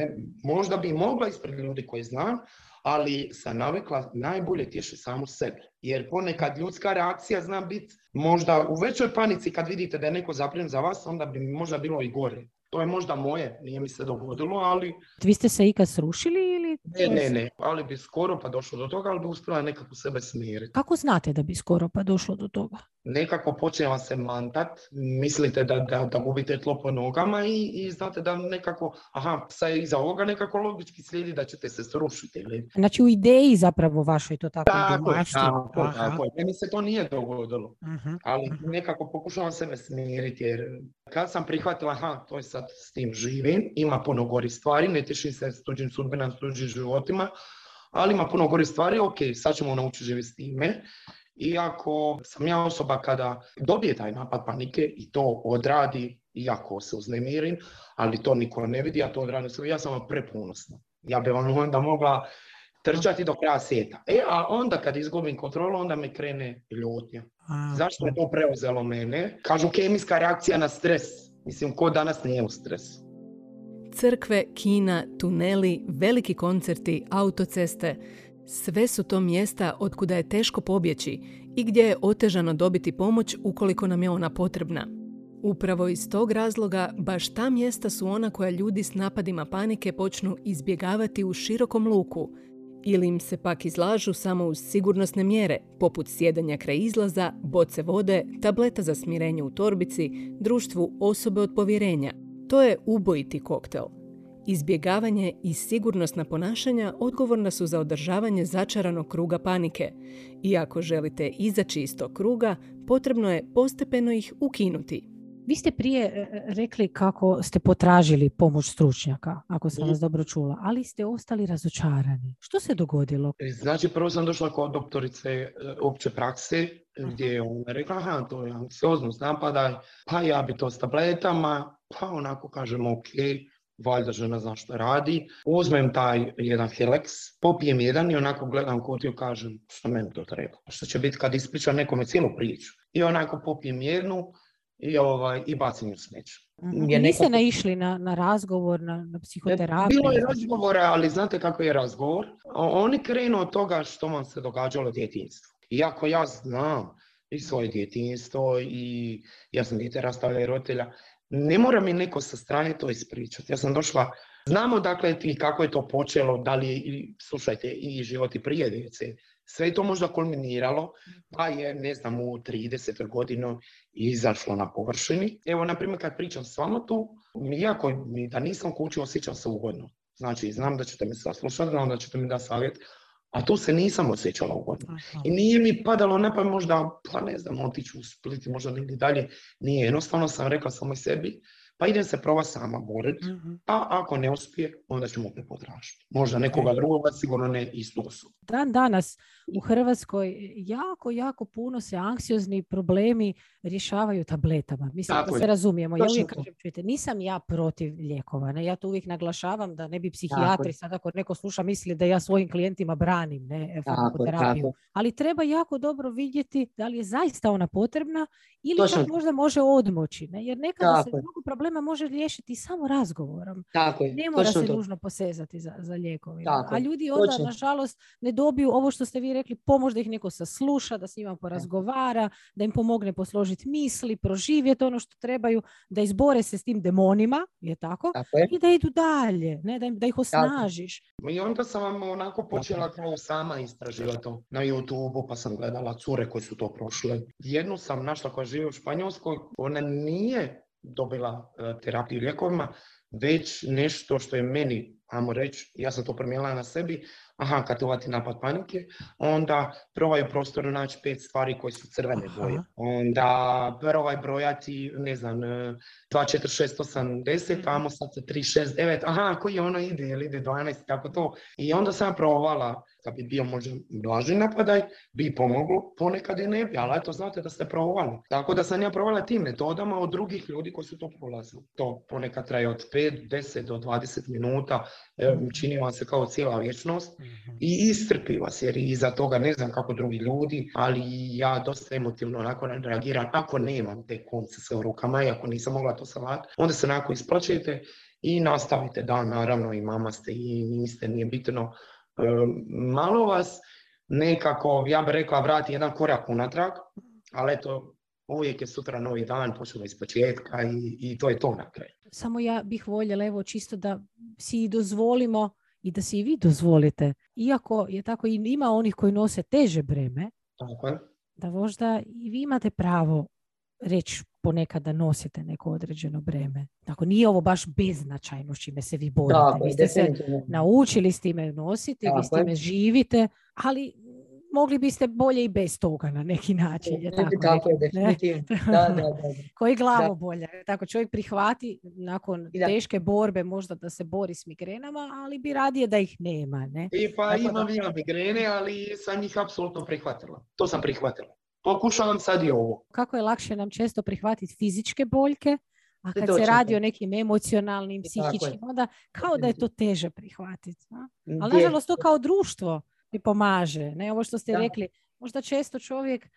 Možda 0.44 0.78
bi 0.78 0.94
mogla 0.94 1.28
ispred 1.28 1.60
ljudi 1.60 1.88
koji 1.88 2.04
znam, 2.04 2.38
ali 2.84 3.30
sam 3.34 3.58
navikla 3.58 4.12
najbolje 4.14 4.70
tješi 4.70 4.98
samu 4.98 5.26
sebe. 5.26 5.62
Jer 5.82 6.10
ponekad 6.10 6.58
ljudska 6.58 6.94
reakcija 6.94 7.42
zna 7.42 7.62
biti 7.62 7.96
možda 8.14 8.68
u 8.70 8.76
većoj 8.76 9.14
panici 9.14 9.52
kad 9.52 9.68
vidite 9.68 9.98
da 9.98 10.06
je 10.06 10.12
neko 10.12 10.34
zapljen 10.34 10.70
za 10.70 10.80
vas, 10.80 11.06
onda 11.06 11.26
bi 11.26 11.40
možda 11.40 11.78
bilo 11.78 12.02
i 12.02 12.12
gore. 12.12 12.48
To 12.70 12.80
je 12.82 12.86
možda 12.86 13.16
moje, 13.16 13.60
nije 13.62 13.80
mi 13.80 13.90
se 13.90 14.06
dogodilo, 14.06 14.58
ali... 14.58 14.94
Vi 15.24 15.34
ste 15.34 15.50
se 15.50 15.68
ikad 15.68 15.90
srušili 15.90 16.56
ili... 16.56 16.78
Ne, 16.84 17.08
ne, 17.16 17.30
ne, 17.30 17.50
ali 17.58 17.84
bi 17.84 17.98
skoro 17.98 18.40
pa 18.40 18.50
došlo 18.50 18.78
do 18.78 18.88
toga, 18.88 19.10
ali 19.10 19.20
bi 19.20 19.28
uspjela 19.28 19.62
nekako 19.62 19.96
sebe 19.96 20.22
smiriti. 20.22 20.72
Kako 20.72 20.96
znate 20.96 21.34
da 21.34 21.44
bi 21.44 21.56
skoro 21.56 21.90
pa 21.90 22.04
došlo 22.04 22.36
do 22.36 22.48
toga? 22.48 22.78
Nekako 23.06 23.54
počne 23.54 24.00
se 24.00 24.16
mantat, 24.16 24.80
mislite 24.92 25.64
da, 25.64 25.80
da, 25.80 26.10
da 26.12 26.20
gubite 26.20 26.60
tlo 26.60 26.82
po 26.82 26.92
nogama 26.92 27.46
i, 27.46 27.72
i 27.74 27.92
znate 27.92 28.22
da 28.22 28.36
nekako, 28.36 28.96
aha, 29.12 29.46
sad 29.50 29.78
iza 29.78 29.98
ovoga 29.98 30.26
nekako 30.26 30.58
logički 30.58 31.04
slijedi 31.04 31.34
da 31.34 31.44
ćete 31.44 31.70
se 31.70 31.84
srušiti. 31.84 32.40
Ili... 32.40 32.70
Znači 32.76 33.04
u 33.04 33.08
ideji 33.08 33.56
zapravo 33.56 34.04
vašoj 34.04 34.38
to 34.38 34.50
tako 34.50 34.72
Tako, 34.72 35.14
tako, 35.34 35.92
tako. 35.98 36.26
Meni 36.38 36.54
se 36.54 36.70
to 36.72 36.82
nije 36.82 37.10
dogodilo, 37.10 37.70
uh 37.70 38.14
ali 38.24 38.50
uh 38.52 38.72
nekako 38.72 39.10
pokušavam 39.12 39.52
sebe 39.52 39.78
smiriti 39.78 40.44
jer 40.44 40.62
kad 41.10 41.32
sam 41.32 41.46
prihvatila, 41.46 41.92
aha, 41.92 42.26
to 42.30 42.38
je 42.38 42.44
sad 42.44 42.66
s 42.70 42.94
tim 42.94 43.14
živim, 43.14 43.74
ima 43.76 44.04
puno 44.06 44.26
gori 44.26 44.50
stvari, 44.50 44.88
ne 44.88 45.02
tišim 45.02 45.32
se 45.32 45.52
s 45.52 45.64
tuđim 45.64 45.90
sudbinom, 45.90 46.32
s 46.32 46.40
tuđim 46.40 46.68
životima, 46.68 47.30
ali 47.92 48.14
ima 48.14 48.28
puno 48.28 48.48
gori 48.48 48.66
stvari, 48.66 49.00
ok, 49.00 49.18
sad 49.34 49.56
ćemo 49.56 49.76
naučiti 49.76 50.06
živjeti 50.06 50.28
s 50.28 50.36
time. 50.36 50.84
Iako 51.36 52.20
sam 52.24 52.48
ja 52.48 52.64
osoba 52.64 53.02
kada 53.02 53.42
dobije 53.58 53.96
taj 53.96 54.12
napad 54.12 54.46
panike 54.46 54.82
i 54.82 55.12
to 55.12 55.42
odradi, 55.46 56.20
iako 56.34 56.82
se 56.82 56.96
uznemirim, 56.96 57.58
ali 57.96 58.24
to 58.24 58.36
niko 58.36 58.68
ne 58.68 58.82
vidi, 58.82 59.00
ja 59.00 59.14
to 59.14 59.22
odradim 59.22 59.50
sve, 59.50 59.68
ja 59.68 59.80
sam 59.80 59.92
vam 59.92 60.08
prepunosna. 60.08 60.78
Ja 61.02 61.20
bi 61.20 61.32
vam 61.32 61.58
onda 61.58 61.80
mogla 61.80 62.28
trčati 62.84 63.24
do 63.24 63.34
kraja 63.34 63.60
svijeta. 63.60 64.04
E, 64.08 64.22
a 64.30 64.46
onda 64.50 64.82
kad 64.82 64.98
izgubim 64.98 65.38
kontrolu, 65.38 65.80
onda 65.80 65.96
me 65.96 66.14
krene 66.14 66.62
ljutnja. 66.72 67.24
Zašto 67.76 68.08
je 68.08 68.16
to 68.16 68.30
preuzelo 68.32 68.84
mene? 68.84 69.40
Kažu 69.42 69.70
kemijska 69.70 70.20
reakcija 70.20 70.58
na 70.58 70.70
stres. 70.70 71.02
Mislim, 71.46 71.76
ko 71.76 71.90
danas 71.90 72.24
nije 72.24 72.44
u 72.44 72.50
stresu? 72.50 73.04
Crkve, 73.94 74.44
kina, 74.56 75.04
tuneli, 75.20 75.86
veliki 75.88 76.34
koncerti, 76.34 77.06
autoceste, 77.12 77.96
sve 78.46 78.88
su 78.88 79.04
to 79.04 79.20
mjesta 79.20 79.78
od 79.80 79.96
kuda 79.96 80.16
je 80.16 80.30
teško 80.30 80.62
pobjeći 80.62 81.20
i 81.56 81.64
gdje 81.64 81.84
je 81.84 81.98
otežano 82.02 82.54
dobiti 82.54 82.92
pomoć 82.92 83.38
ukoliko 83.44 83.88
nam 83.88 84.04
je 84.04 84.10
ona 84.10 84.30
potrebna. 84.30 84.88
Upravo 85.42 85.88
iz 85.88 86.10
tog 86.10 86.32
razloga 86.32 86.94
baš 86.98 87.34
ta 87.34 87.50
mjesta 87.50 87.90
su 87.90 88.08
ona 88.08 88.30
koja 88.30 88.50
ljudi 88.50 88.84
s 88.84 88.96
napadima 88.96 89.46
panike 89.46 89.92
počnu 89.92 90.38
izbjegavati 90.44 91.24
u 91.24 91.34
širokom 91.34 91.88
luku 91.88 92.30
ili 92.84 93.08
im 93.08 93.20
se 93.20 93.38
pak 93.38 93.66
izlažu 93.66 94.14
samo 94.14 94.46
uz 94.46 94.60
sigurnosne 94.60 95.24
mjere, 95.24 95.58
poput 95.80 96.08
sjedanja 96.08 96.58
kraj 96.58 96.78
izlaza, 96.78 97.34
boce 97.44 97.82
vode, 97.82 98.26
tableta 98.42 98.82
za 98.82 98.96
smirenje 98.96 99.44
u 99.44 99.52
torbici, 99.52 100.12
društvu 100.40 100.98
osobe 101.00 101.42
od 101.42 101.54
povjerenja. 101.56 102.14
To 102.50 102.62
je 102.62 102.78
ubojiti 102.86 103.40
koktel. 103.40 104.03
Izbjegavanje 104.46 105.34
i 105.44 105.54
sigurnosna 105.54 106.26
ponašanja 106.26 106.94
odgovorna 107.00 107.52
su 107.52 107.68
za 107.68 107.80
održavanje 107.80 108.46
začaranog 108.46 109.08
kruga 109.08 109.40
panike. 109.40 109.92
I 110.44 110.58
ako 110.58 110.82
želite 110.82 111.28
izaći 111.28 111.82
iz 111.82 111.98
tog 111.98 112.14
kruga, 112.14 112.56
potrebno 112.88 113.32
je 113.32 113.46
postepeno 113.54 114.12
ih 114.12 114.34
ukinuti. 114.40 115.14
Vi 115.48 115.56
ste 115.56 115.72
prije 115.72 116.06
e, 116.06 116.20
e, 116.20 116.54
rekli 116.54 116.88
kako 116.88 117.44
ste 117.44 117.60
potražili 117.60 118.30
pomoć 118.30 118.72
stručnjaka, 118.72 119.42
ako 119.48 119.70
sam 119.70 119.90
vas 119.90 120.00
dobro 120.00 120.24
čula, 120.24 120.58
ali 120.62 120.84
ste 120.84 121.06
ostali 121.06 121.46
razočarani. 121.46 122.36
Što 122.40 122.60
se 122.60 122.76
dogodilo? 122.76 123.34
E, 123.40 123.50
znači, 123.50 123.88
prvo 123.88 124.10
sam 124.10 124.26
došla 124.26 124.50
kod 124.50 124.72
doktorice 124.72 125.52
opće 125.82 126.10
prakse, 126.10 126.70
gdje 127.12 127.26
je 127.26 127.42
ona 127.42 127.64
rekla, 127.68 127.96
aha, 127.96 128.28
to 128.30 128.46
je 128.46 128.54
anksioznost, 128.54 129.22
napadaj, 129.22 129.74
pa 130.06 130.22
ja 130.22 130.42
bi 130.42 130.58
to 130.58 130.70
s 130.70 130.80
tabletama, 130.80 131.78
pa 132.00 132.08
onako 132.08 132.50
kažem, 132.50 132.88
ok, 132.88 133.08
valjda 133.78 134.12
žena 134.12 134.40
zna 134.40 134.56
što 134.56 134.78
radi. 134.78 135.28
Uzmem 135.46 135.94
taj 135.94 136.34
jedan 136.38 136.70
Helex, 136.70 137.10
popijem 137.42 137.80
jedan 137.80 138.12
i 138.12 138.16
onako 138.16 138.46
gledam 138.46 138.84
kod 138.84 139.02
kažem 139.16 139.60
što 139.70 139.90
meni 139.90 140.14
to 140.14 140.26
treba. 140.26 140.58
Što 140.70 140.86
će 140.86 141.00
biti 141.00 141.18
kad 141.18 141.36
ispričam 141.36 141.76
nekome 141.76 142.06
cijelu 142.06 142.30
priču. 142.38 142.72
I 142.94 143.04
onako 143.04 143.42
popijem 143.46 143.82
jednu, 143.82 144.34
i, 144.78 144.98
ovaj, 144.98 145.44
i 145.48 145.56
bacim 145.56 145.92
u 145.92 145.98
smeće. 145.98 146.34
Mhm. 146.64 146.86
Niste 146.86 147.30
naišli 147.30 147.76
na, 147.76 147.98
na 147.98 148.16
razgovor, 148.16 148.82
na, 148.82 148.98
na 149.12 149.20
psihoterapiju? 149.20 150.02
Bilo 150.02 150.12
je 150.12 150.26
razgovora, 150.28 150.82
ali 150.82 151.10
znate 151.10 151.40
kako 151.40 151.64
je 151.64 151.74
razgovor? 151.74 152.26
Oni 152.56 153.04
krenu 153.04 153.40
od 153.40 153.52
toga 153.52 153.84
što 153.84 154.08
vam 154.08 154.26
se 154.26 154.42
događalo 154.42 154.90
u 154.90 154.92
djetinjstvu. 154.92 155.54
Iako 155.70 156.08
ja 156.08 156.26
znam 156.26 156.96
i 157.30 157.40
svoje 157.40 157.68
djetinjstvo 157.68 158.60
i 158.60 159.22
ja 159.52 159.64
sam 159.64 159.78
dijete 159.78 160.02
rastavlja 160.02 160.46
roditelja, 160.46 160.92
ne 161.36 161.58
mora 161.58 161.80
mi 161.82 161.94
neko 161.94 162.22
sa 162.22 162.38
strane 162.38 162.78
to 162.78 162.90
ispričati. 162.90 163.52
Ja 163.52 163.58
sam 163.58 163.74
došla, 163.74 164.12
znamo 164.46 164.80
dakle 164.80 165.16
i 165.24 165.36
kako 165.36 165.64
je 165.64 165.72
to 165.72 165.88
počelo, 165.88 166.38
da 166.38 166.56
li 166.56 167.16
slušajte, 167.22 167.68
i 167.68 168.04
životi 168.04 168.44
prije 168.44 168.70
djece, 168.70 169.16
sve 169.46 169.68
je 169.68 169.74
to 169.74 169.84
možda 169.84 170.08
kulminiralo, 170.08 170.92
pa 171.32 171.48
je, 171.48 171.74
ne 171.76 171.96
znam, 171.96 172.22
u 172.22 172.38
30. 172.38 173.08
godinu 173.08 173.60
izašlo 173.94 174.56
na 174.56 174.74
površini. 174.74 175.40
Evo, 175.46 175.66
na 175.66 175.76
primjer, 175.76 176.02
kad 176.02 176.18
pričam 176.18 176.44
s 176.44 176.58
vama 176.58 176.86
tu, 176.86 177.10
iako 177.60 178.06
da 178.30 178.40
nisam 178.40 178.72
kući, 178.72 179.00
osjećam 179.00 179.36
se 179.36 179.50
ugodno. 179.50 179.90
Znači, 180.16 180.52
znam 180.52 180.78
da 180.78 180.84
ćete 180.84 181.06
me 181.06 181.16
saslušati, 181.16 181.70
znam 181.70 181.90
da 181.90 181.98
ćete 181.98 182.18
mi 182.18 182.28
dati 182.28 182.44
savjet, 182.44 182.78
a 183.34 183.46
tu 183.46 183.58
se 183.58 183.74
nisam 183.74 184.12
osjećala 184.12 184.56
ugodno. 184.56 184.98
I 185.24 185.32
nije 185.32 185.60
mi 185.60 185.84
padalo 185.84 186.18
ne 186.18 186.36
pa 186.36 186.44
možda, 186.44 186.90
pa 187.12 187.22
ne 187.22 187.38
znam, 187.38 187.60
otići 187.60 187.98
u 187.98 188.04
Split, 188.04 188.46
možda 188.46 188.72
negdje 188.72 188.98
dalje. 188.98 189.30
Nije, 189.60 189.86
jednostavno 189.86 190.28
sam 190.28 190.48
rekla 190.48 190.72
samo 190.72 190.96
sebi, 190.96 191.42
pa 191.78 191.88
idem 191.88 192.04
se 192.04 192.22
prova 192.22 192.44
sama 192.44 192.80
boriti, 192.80 193.26
mm 193.26 193.54
a 193.66 193.88
ako 193.90 194.18
ne 194.18 194.32
uspije, 194.32 194.84
onda 194.88 195.08
ćemo 195.08 195.30
opet 195.30 195.46
potražiti. 195.48 196.06
Možda 196.10 196.40
nekoga 196.40 196.74
drugoga, 196.74 197.12
sigurno 197.12 197.48
ne 197.48 197.70
istu 197.74 198.04
osobu. 198.06 198.34
Dan 198.42 198.72
danas 198.72 199.18
u 199.56 199.60
Hrvatskoj 199.60 200.36
jako, 200.56 201.12
jako 201.12 201.46
puno 201.46 201.82
se 201.82 201.96
anksiozni 201.96 202.64
problemi 202.64 203.34
rješavaju 203.64 204.24
tabletama. 204.24 204.92
Mislim 204.94 205.18
da 205.28 205.38
se 205.40 205.48
razumijemo. 205.48 205.98
Ja 205.98 206.06
uvijek 206.12 206.34
kažem, 206.34 206.54
čujete, 206.58 206.84
nisam 206.84 207.22
ja 207.22 207.40
protiv 207.40 207.94
lijekova. 207.98 208.52
Ne? 208.52 208.66
Ja 208.66 208.76
to 208.76 208.88
uvijek 208.88 209.06
naglašavam 209.06 209.76
da 209.76 209.88
ne 209.88 210.00
bi 210.00 210.12
psihijatri, 210.12 210.74
sad 210.74 210.94
ako 210.94 211.12
neko 211.14 211.36
sluša, 211.36 211.64
misli 211.64 211.96
da 211.96 212.06
ja 212.06 212.20
svojim 212.20 212.52
klijentima 212.52 212.96
branim 212.96 213.48
ne, 213.48 213.82
farmakoterapiju. 213.86 214.74
Ali 214.94 215.16
treba 215.16 215.44
jako 215.44 215.78
dobro 215.78 216.10
vidjeti 216.10 216.68
da 216.78 216.88
li 216.88 216.98
je 216.98 217.04
zaista 217.04 217.52
ona 217.52 217.68
potrebna 217.68 218.28
ili 218.64 218.90
čak 218.90 219.08
možda 219.08 219.32
može 219.32 219.62
odmoći. 219.62 220.28
Ne? 220.28 220.46
Jer 220.46 220.58
nekada 220.58 221.04
se 221.04 221.10
mnogo 221.10 221.42
problema 221.46 221.73
može 221.82 222.08
riješiti 222.08 222.56
samo 222.56 222.88
razgovorom. 222.88 223.66
Tako 223.74 224.04
je. 224.04 224.14
Ne 224.14 224.30
mora 224.30 224.52
se 224.52 224.66
to. 224.66 224.76
nužno 224.76 224.98
posezati 224.98 225.60
za, 225.60 225.74
za 225.80 225.94
lijekovima. 225.94 226.68
A 226.72 226.80
ljudi 226.80 227.12
onda, 227.12 227.38
nažalost, 227.46 228.00
ne 228.22 228.32
dobiju 228.32 228.70
ovo 228.70 228.92
što 228.92 229.06
ste 229.06 229.20
vi 229.20 229.34
rekli, 229.34 229.56
pomoć 229.56 229.94
da 229.94 230.00
ih 230.00 230.10
neko 230.10 230.30
sasluša, 230.30 230.98
da 230.98 231.08
s 231.08 231.18
njima 231.18 231.36
porazgovara, 231.36 232.30
da 232.56 232.64
im 232.64 232.72
pomogne 232.72 233.14
posložiti 233.14 233.70
misli, 233.70 234.16
proživjeti 234.16 234.84
ono 234.84 235.00
što 235.00 235.16
trebaju, 235.20 235.62
da 235.90 236.02
izbore 236.02 236.44
se 236.44 236.58
s 236.58 236.64
tim 236.64 236.82
demonima, 236.82 237.48
je 237.62 237.76
tako? 237.76 238.12
I 238.52 238.60
da 238.60 238.70
idu 238.70 238.90
dalje, 238.90 239.62
ne? 239.64 239.80
Da, 239.80 239.90
da 239.90 240.08
ih 240.08 240.18
osnažiš. 240.18 241.02
I 241.30 241.40
onda 241.40 241.64
sam 241.64 241.84
vam 241.84 242.04
onako 242.04 242.48
počela 242.48 242.92
kao 242.92 243.18
sama 243.18 243.60
istraživati 243.60 244.30
na 244.50 244.62
youtube 244.62 245.26
pa 245.28 245.36
sam 245.36 245.56
gledala 245.56 245.98
cure 245.98 246.30
koje 246.30 246.42
su 246.42 246.58
to 246.58 246.74
prošle. 246.74 247.22
Jednu 247.40 247.78
sam 247.78 248.06
našla 248.06 248.34
koja 248.34 248.46
živi 248.46 248.66
u 248.66 248.72
Španjolskoj, 248.72 249.38
ona 249.58 249.82
nije 249.82 250.63
dobila 250.84 251.54
e, 251.58 251.74
terapiju 251.82 252.20
lijekovima, 252.20 252.74
već 253.22 253.66
nešto 253.68 254.20
što 254.20 254.36
je 254.36 254.44
meni, 254.44 255.00
ajmo 255.08 255.34
reći, 255.34 255.72
ja 255.76 255.92
sam 255.92 256.06
to 256.06 256.16
promijenila 256.16 256.54
na 256.54 256.64
sebi, 256.64 257.06
aha, 257.38 257.66
kad 257.66 257.84
uvati 257.84 258.10
napad 258.10 258.42
panike, 258.42 258.86
onda 259.18 259.74
probaj 259.94 260.22
u 260.22 260.30
prostoru 260.30 260.72
naći 260.72 261.00
pet 261.04 261.22
stvari 261.22 261.58
koje 261.62 261.72
su 261.72 261.88
crvene 261.88 262.28
boje. 262.38 262.60
Onda 262.76 263.78
probaj 263.82 264.18
brojati, 264.18 264.92
ne 264.98 265.16
znam, 265.16 265.40
2, 265.40 265.78
4, 266.12 266.64
6, 266.64 266.78
8, 266.78 267.24
10, 267.24 267.62
amo 267.66 267.90
sad 267.90 268.10
3, 268.28 268.60
6, 268.60 268.76
9, 268.78 269.00
aha, 269.06 269.40
koji 269.42 269.56
je 269.56 269.62
ono 269.62 269.80
ide, 269.80 270.08
ili 270.08 270.26
ide 270.26 270.42
12, 270.42 270.74
kako 270.88 271.10
to. 271.10 271.34
I 271.58 271.74
onda 271.74 271.92
sam 271.92 272.16
provala 272.16 272.84
kad 273.04 273.16
bi 273.16 273.24
bio 273.24 273.44
možda 273.44 273.72
blaži 273.90 274.36
napadaj, 274.36 274.82
bi 275.14 275.36
pomoglo, 275.36 275.94
ponekad 275.98 276.40
i 276.40 276.48
ne 276.48 276.66
bi, 276.66 276.78
ali 276.78 276.98
eto 276.98 277.12
znate 277.12 277.42
da 277.42 277.50
ste 277.50 277.66
provali. 277.66 278.18
Tako 278.30 278.54
da 278.54 278.64
sam 278.64 278.82
ja 278.82 278.90
provala 278.90 279.26
tim 279.26 279.42
metodama 279.42 280.00
od 280.00 280.12
drugih 280.12 280.50
ljudi 280.50 280.74
koji 280.74 280.86
su 280.86 280.98
to 280.98 281.10
prolazili. 281.20 281.64
To 281.76 282.06
ponekad 282.10 282.48
traje 282.48 282.70
od 282.70 282.86
5, 282.94 283.30
10 283.30 283.62
do 283.62 283.78
20 283.78 284.30
minuta, 284.30 284.86
čini 285.60 285.78
vam 285.78 285.92
se 285.92 286.06
kao 286.06 286.26
cijela 286.26 286.60
vječnost 286.60 287.20
mhm. 287.20 287.58
i 287.60 287.90
istrpi 287.90 288.38
vas 288.38 288.62
jer 288.62 288.78
iza 288.78 289.12
toga 289.12 289.40
ne 289.40 289.54
znam 289.54 289.72
kako 289.72 289.94
drugi 289.94 290.18
ljudi, 290.18 290.72
ali 290.76 291.02
ja 291.38 291.64
dosta 291.66 291.96
emotivno 291.96 292.40
onako 292.40 292.68
reagiram 292.68 293.30
ako 293.34 293.60
nemam 293.60 294.08
te 294.08 294.26
konce 294.26 294.62
sa 294.62 294.82
rukama 294.82 295.24
i 295.24 295.30
ako 295.30 295.48
nisam 295.48 295.74
mogla 295.74 295.96
to 295.96 296.06
savati, 296.06 296.48
onda 296.58 296.74
se 296.74 296.88
onako 296.88 297.14
isplaćete 297.14 297.82
i 298.22 298.40
nastavite 298.40 299.04
dan, 299.04 299.30
naravno 299.30 299.74
i 299.74 299.82
mama 299.82 300.12
ste 300.12 300.32
i 300.32 300.64
niste, 300.64 301.08
nije 301.08 301.26
bitno, 301.26 301.74
malo 302.94 303.26
vas 303.26 303.60
nekako, 304.08 304.86
ja 304.88 305.02
bih 305.02 305.12
rekla, 305.12 305.42
vrati 305.42 305.74
jedan 305.74 305.94
korak 305.94 306.30
unatrag, 306.30 306.72
ali 307.32 307.54
eto, 307.54 307.96
uvijek 308.28 308.62
je 308.62 308.68
sutra 308.68 309.00
novi 309.00 309.26
dan, 309.26 309.54
počnemo 309.58 309.86
iz 309.86 310.00
početka 310.00 310.64
i, 310.64 310.98
i 311.00 311.18
to 311.18 311.30
je 311.30 311.40
to 311.40 311.56
na 311.56 311.72
kraju. 311.72 311.92
Samo 312.12 312.40
ja 312.40 312.64
bih 312.64 312.88
voljela, 312.88 313.26
evo, 313.26 313.44
čisto 313.44 313.76
da 313.76 314.00
si 314.40 314.68
dozvolimo 314.68 315.50
i 315.82 315.92
da 315.92 316.02
si 316.02 316.20
i 316.20 316.24
vi 316.24 316.38
dozvolite, 316.38 317.14
iako 317.36 317.86
je 317.90 318.02
tako 318.02 318.28
i 318.28 318.42
ima 318.46 318.72
onih 318.72 318.96
koji 318.96 319.12
nose 319.12 319.44
teže 319.44 319.84
breme, 319.84 320.32
tako 320.58 320.98
da 321.36 321.50
možda 321.50 322.02
i 322.06 322.30
vi 322.30 322.42
imate 322.42 322.70
pravo 322.70 323.28
reći 323.82 324.24
ponekad 324.42 324.82
da 324.84 324.94
nosite 324.94 325.44
neko 325.44 325.72
određeno 325.72 326.22
breme. 326.22 326.68
Dakle, 326.86 327.08
nije 327.08 327.28
ovo 327.28 327.42
baš 327.42 327.66
beznačajno 327.68 328.56
s 328.56 328.60
čime 328.60 328.82
se 328.82 328.98
vi 328.98 329.10
borite. 329.10 329.66
vi 329.66 329.72
ste 329.72 329.88
se 329.88 330.14
naučili 330.48 331.12
s 331.12 331.20
time 331.20 331.52
nositi, 331.52 332.06
vi 332.18 332.24
s 332.24 332.30
time 332.30 332.56
živite, 332.56 333.28
ali 333.54 333.94
mogli 334.54 334.78
biste 334.78 335.08
bolje 335.08 335.44
i 335.44 335.50
bez 335.50 335.80
toga 335.80 336.12
na 336.12 336.24
neki 336.24 336.54
način. 336.54 337.02
Je 337.02 337.12
tako, 337.12 337.30
tako 337.42 337.70
je, 337.70 337.78
definitivno. 337.78 338.44
Da, 338.66 338.72
da, 338.72 339.02
da. 339.02 339.14
Koji 339.58 339.76
glavo 339.76 340.16
bolje. 340.16 340.48
Tako 340.66 340.86
čovjek 340.86 341.12
prihvati 341.12 341.80
nakon 341.84 342.52
teške 342.68 343.00
borbe 343.00 343.44
možda 343.44 343.76
da 343.76 343.90
se 343.90 344.04
bori 344.04 344.36
s 344.36 344.46
migrenama, 344.46 345.10
ali 345.14 345.40
bi 345.40 345.54
radije 345.54 345.88
da 345.88 345.98
ih 345.98 346.16
nema. 346.20 346.66
Ne? 346.66 346.90
I 346.92 347.16
pa 347.16 347.36
imam 347.36 347.68
ja 347.70 347.92
migrene, 347.96 348.46
ali 348.46 348.88
sam 349.06 349.24
ih 349.24 349.38
apsolutno 349.38 349.86
prihvatila. 349.86 350.46
To 350.56 350.68
sam 350.68 350.82
prihvatila 350.82 351.36
pokušavam 351.64 352.20
sad 352.20 352.44
i 352.44 352.52
ovo. 352.52 352.84
Kako 352.92 353.16
je 353.16 353.24
lakše 353.24 353.56
nam 353.56 353.70
često 353.70 354.02
prihvatiti 354.02 354.56
fizičke 354.60 355.06
boljke, 355.06 355.58
a 356.02 356.14
kad 356.14 356.28
se 356.40 356.46
radi 356.46 356.76
o 356.76 356.80
nekim 356.80 357.14
emocionalnim, 357.14 358.04
psihičkim, 358.04 358.60
onda 358.62 358.88
kao 359.12 359.38
da 359.38 359.48
je 359.48 359.54
to 359.54 359.68
teže 359.68 360.10
prihvatiti. 360.10 360.88
Ali 361.42 361.54
nažalost 361.54 361.88
to 361.88 361.96
kao 361.96 362.18
društvo 362.18 362.82
mi 363.12 363.20
pomaže. 363.20 363.92
Ne? 363.96 364.12
Ovo 364.12 364.24
što 364.24 364.40
ste 364.40 364.58
rekli, 364.58 364.88
možda 365.20 365.42
često 365.42 365.80
čovjek 365.80 366.28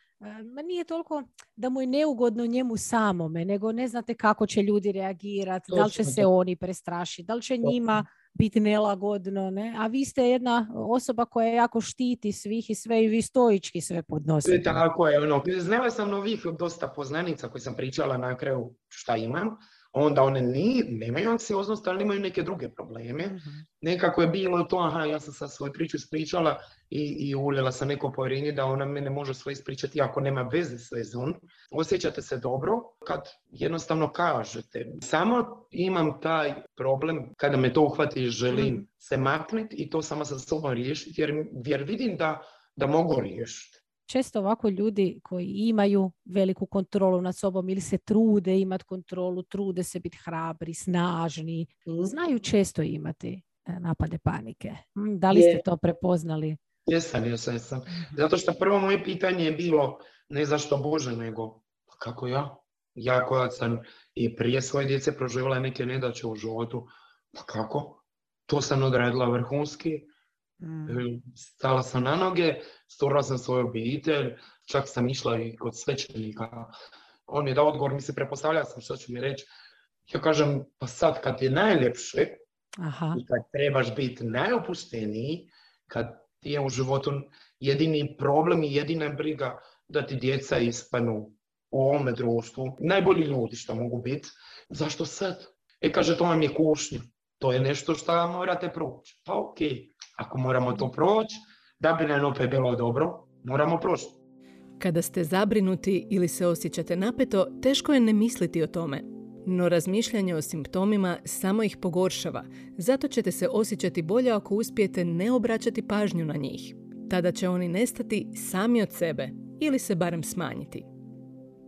ma 0.55 0.63
nije 0.63 0.85
toliko 0.85 1.23
da 1.57 1.69
mu 1.69 1.81
je 1.81 1.87
neugodno 1.87 2.47
njemu 2.47 2.77
samome, 2.77 3.45
nego 3.45 3.73
ne 3.73 3.89
znate 3.89 4.15
kako 4.15 4.47
će 4.47 4.63
ljudi 4.63 4.93
reagirati, 4.93 5.73
da 5.77 5.85
li 5.85 5.91
će 5.91 6.05
se 6.05 6.27
oni 6.27 6.57
prestrašiti, 6.57 7.27
da 7.27 7.35
li 7.35 7.43
će 7.43 7.57
njima 7.57 8.07
biti 8.39 8.61
nelagodno, 8.61 9.51
ne? 9.51 9.75
A 9.79 9.87
vi 9.87 10.05
ste 10.05 10.23
jedna 10.23 10.69
osoba 10.75 11.25
koja 11.25 11.49
jako 11.49 11.81
štiti 11.81 12.33
svih 12.33 12.71
i 12.71 12.75
sve 12.75 13.05
i 13.05 13.09
vi 13.09 13.23
stoički 13.23 13.81
sve 13.81 14.03
podnosite. 14.03 14.63
Tako 14.63 15.09
je, 15.09 15.21
ono, 15.21 15.43
znala 15.59 15.91
sam 15.91 16.11
novih 16.11 16.47
dosta 16.59 16.89
poznanica 16.89 17.49
koji 17.49 17.61
sam 17.61 17.75
pričala 17.75 18.17
na 18.17 18.37
kraju 18.37 18.75
šta 18.89 19.17
imam, 19.17 19.57
onda 19.99 20.23
one 20.23 20.41
ni, 20.41 20.83
nemaju 20.89 21.31
anksioznost, 21.31 21.87
ali 21.87 22.03
imaju 22.03 22.21
neke 22.21 22.43
druge 22.43 22.69
probleme. 22.69 23.27
Mhm. 23.27 23.51
Nekako 23.81 24.23
je 24.23 24.29
bilo 24.29 24.65
to, 24.65 24.79
aha, 24.79 25.05
ja 25.05 25.21
sam 25.21 25.35
sad 25.35 25.53
svoju 25.53 25.73
priču 25.73 25.97
ispričala 25.97 26.59
i, 26.91 27.17
i 27.29 27.35
uljela 27.35 27.73
sam 27.73 27.89
neko 27.89 28.13
povjerenje 28.13 28.53
da 28.53 28.65
ona 28.65 28.85
mene 28.85 29.11
može 29.11 29.35
sve 29.35 29.53
ispričati 29.53 30.01
ako 30.01 30.21
nema 30.21 30.43
veze 30.43 30.79
s 30.79 30.93
vezom. 30.93 31.35
Osjećate 31.71 32.23
se 32.23 32.39
dobro 32.39 32.73
kad 33.07 33.21
jednostavno 33.51 34.13
kažete. 34.13 34.87
Samo 35.03 35.67
imam 35.71 36.21
taj 36.21 36.55
problem 36.77 37.35
kada 37.37 37.57
me 37.57 37.73
to 37.73 37.83
uhvati 37.83 38.25
i 38.25 38.31
želim 38.31 38.75
mhm. 38.75 38.85
se 38.99 39.17
maknuti 39.17 39.77
i 39.77 39.91
to 39.91 40.03
sama 40.03 40.25
sa 40.25 40.39
sobom 40.39 40.73
riješiti 40.73 41.21
jer, 41.21 41.47
jer 41.67 41.83
vidim 41.83 42.17
da, 42.17 42.43
da 42.77 42.87
mogu 42.87 43.21
riješiti 43.21 43.76
često 44.07 44.39
ovako 44.39 44.69
ljudi 44.69 45.21
koji 45.23 45.47
imaju 45.47 46.13
veliku 46.25 46.67
kontrolu 46.67 47.21
nad 47.21 47.37
sobom 47.37 47.69
ili 47.69 47.81
se 47.81 47.99
trude 47.99 48.61
imati 48.61 48.85
kontrolu, 48.85 49.43
trude 49.43 49.83
se 49.83 50.01
biti 50.01 50.19
hrabri, 50.25 50.75
snažni, 50.75 51.67
mhm. 51.89 52.03
znaju 52.03 52.39
često 52.39 52.83
imati 52.83 53.43
e, 53.67 53.81
napade 53.81 54.19
panike. 54.19 54.71
Mm, 54.99 55.19
da 55.19 55.31
li 55.31 55.43
ste 55.43 55.61
to 55.65 55.77
prepoznali? 55.77 56.57
Jesam, 56.87 57.25
jesam, 57.25 57.55
jesam. 57.55 57.79
Mhm. 57.79 58.17
Zato 58.17 58.37
što 58.37 58.53
prvo 58.53 58.79
moje 58.79 59.05
pitanje 59.05 59.45
je 59.45 59.53
bilo 59.53 59.99
ne 60.29 60.45
zašto 60.45 60.77
Bože, 60.77 61.17
nego 61.17 61.61
pa 61.87 61.95
kako 61.99 62.27
ja? 62.27 62.57
Ja 62.95 63.27
koja 63.27 63.51
sam 63.51 63.79
i 64.15 64.37
prije 64.37 64.63
svoje 64.63 64.87
djece 64.87 65.17
proživjela 65.17 65.59
neke 65.59 65.87
nedaće 65.87 66.27
u 66.27 66.35
životu, 66.35 66.87
pa 67.33 67.43
kako? 67.43 68.03
To 68.47 68.61
sam 68.61 68.83
odradila 68.83 69.29
vrhunski, 69.29 70.03
Mm. 70.63 71.21
Stala 71.35 71.83
sam 71.83 72.03
na 72.03 72.17
noge, 72.17 72.55
stvorila 72.89 73.23
sam 73.23 73.39
svoju 73.39 73.67
obitelj, 73.67 74.37
čak 74.65 74.85
sam 74.87 75.09
išla 75.09 75.39
i 75.41 75.57
kod 75.57 75.81
svećenika. 75.81 76.65
On 77.27 77.49
je 77.49 77.55
dao 77.55 77.69
odgovor, 77.69 77.95
mi 77.95 78.01
se 78.01 78.15
prepostavlja 78.15 78.65
sam 78.65 78.83
što 78.83 78.97
ću 78.97 79.13
mi 79.13 79.21
reći. 79.21 79.47
Ja 80.15 80.21
kažem, 80.21 80.65
pa 80.79 80.87
sad 80.87 81.21
kad 81.23 81.43
je 81.43 81.51
najljepše 81.51 82.27
Aha. 82.79 83.15
i 83.19 83.27
kad 83.27 83.51
trebaš 83.53 83.95
biti 83.97 84.25
najopušteniji, 84.25 85.51
kad 85.87 86.07
ti 86.41 86.51
je 86.51 86.61
u 86.61 86.69
životu 86.69 87.13
jedini 87.61 88.17
problem 88.19 88.63
i 88.63 88.75
jedina 88.75 89.09
briga 89.09 89.59
da 89.89 90.07
ti 90.07 90.17
djeca 90.17 90.59
ispanu 90.59 91.31
u 91.71 91.83
ovome 91.83 92.13
društvu, 92.13 92.77
najbolji 92.81 93.25
ljudi 93.25 93.57
što 93.57 93.75
mogu 93.75 94.03
biti, 94.03 94.29
zašto 94.69 95.07
sad? 95.07 95.47
E 95.81 95.93
kaže, 95.93 96.17
to 96.19 96.25
vam 96.25 96.43
je 96.43 96.55
kušnja. 96.55 97.01
To 97.39 97.53
je 97.53 97.61
nešto 97.61 97.95
što 97.95 98.29
morate 98.29 98.69
proći. 98.69 99.21
Pa 99.25 99.39
ok, 99.39 99.59
ako 100.19 100.39
moramo 100.39 100.73
to 100.73 100.91
proći, 100.91 101.37
da 101.79 101.93
bi 101.93 102.05
nam 102.05 102.25
opet 102.25 102.51
bilo 102.51 102.77
dobro, 102.77 103.27
moramo 103.45 103.79
proći. 103.81 104.07
Kada 104.79 105.03
ste 105.03 105.25
zabrinuti 105.25 106.07
ili 106.11 106.29
se 106.29 106.47
osjećate 106.47 106.97
napeto, 106.97 107.47
teško 107.63 107.93
je 107.93 108.01
ne 108.01 108.13
misliti 108.13 108.63
o 108.63 108.67
tome. 108.67 109.03
No 109.47 109.69
razmišljanje 109.69 110.35
o 110.35 110.43
simptomima 110.43 111.17
samo 111.25 111.63
ih 111.63 111.77
pogoršava, 111.83 112.45
zato 112.79 113.09
ćete 113.09 113.33
se 113.33 113.49
osjećati 113.49 114.03
bolje 114.03 114.31
ako 114.31 114.55
uspijete 114.55 115.05
ne 115.05 115.33
obraćati 115.33 115.89
pažnju 115.89 116.25
na 116.25 116.35
njih. 116.37 116.75
Tada 117.11 117.33
će 117.33 117.49
oni 117.49 117.69
nestati 117.69 118.27
sami 118.51 118.83
od 118.83 118.93
sebe 118.93 119.29
ili 119.61 119.79
se 119.79 119.95
barem 119.95 120.23
smanjiti. 120.23 120.85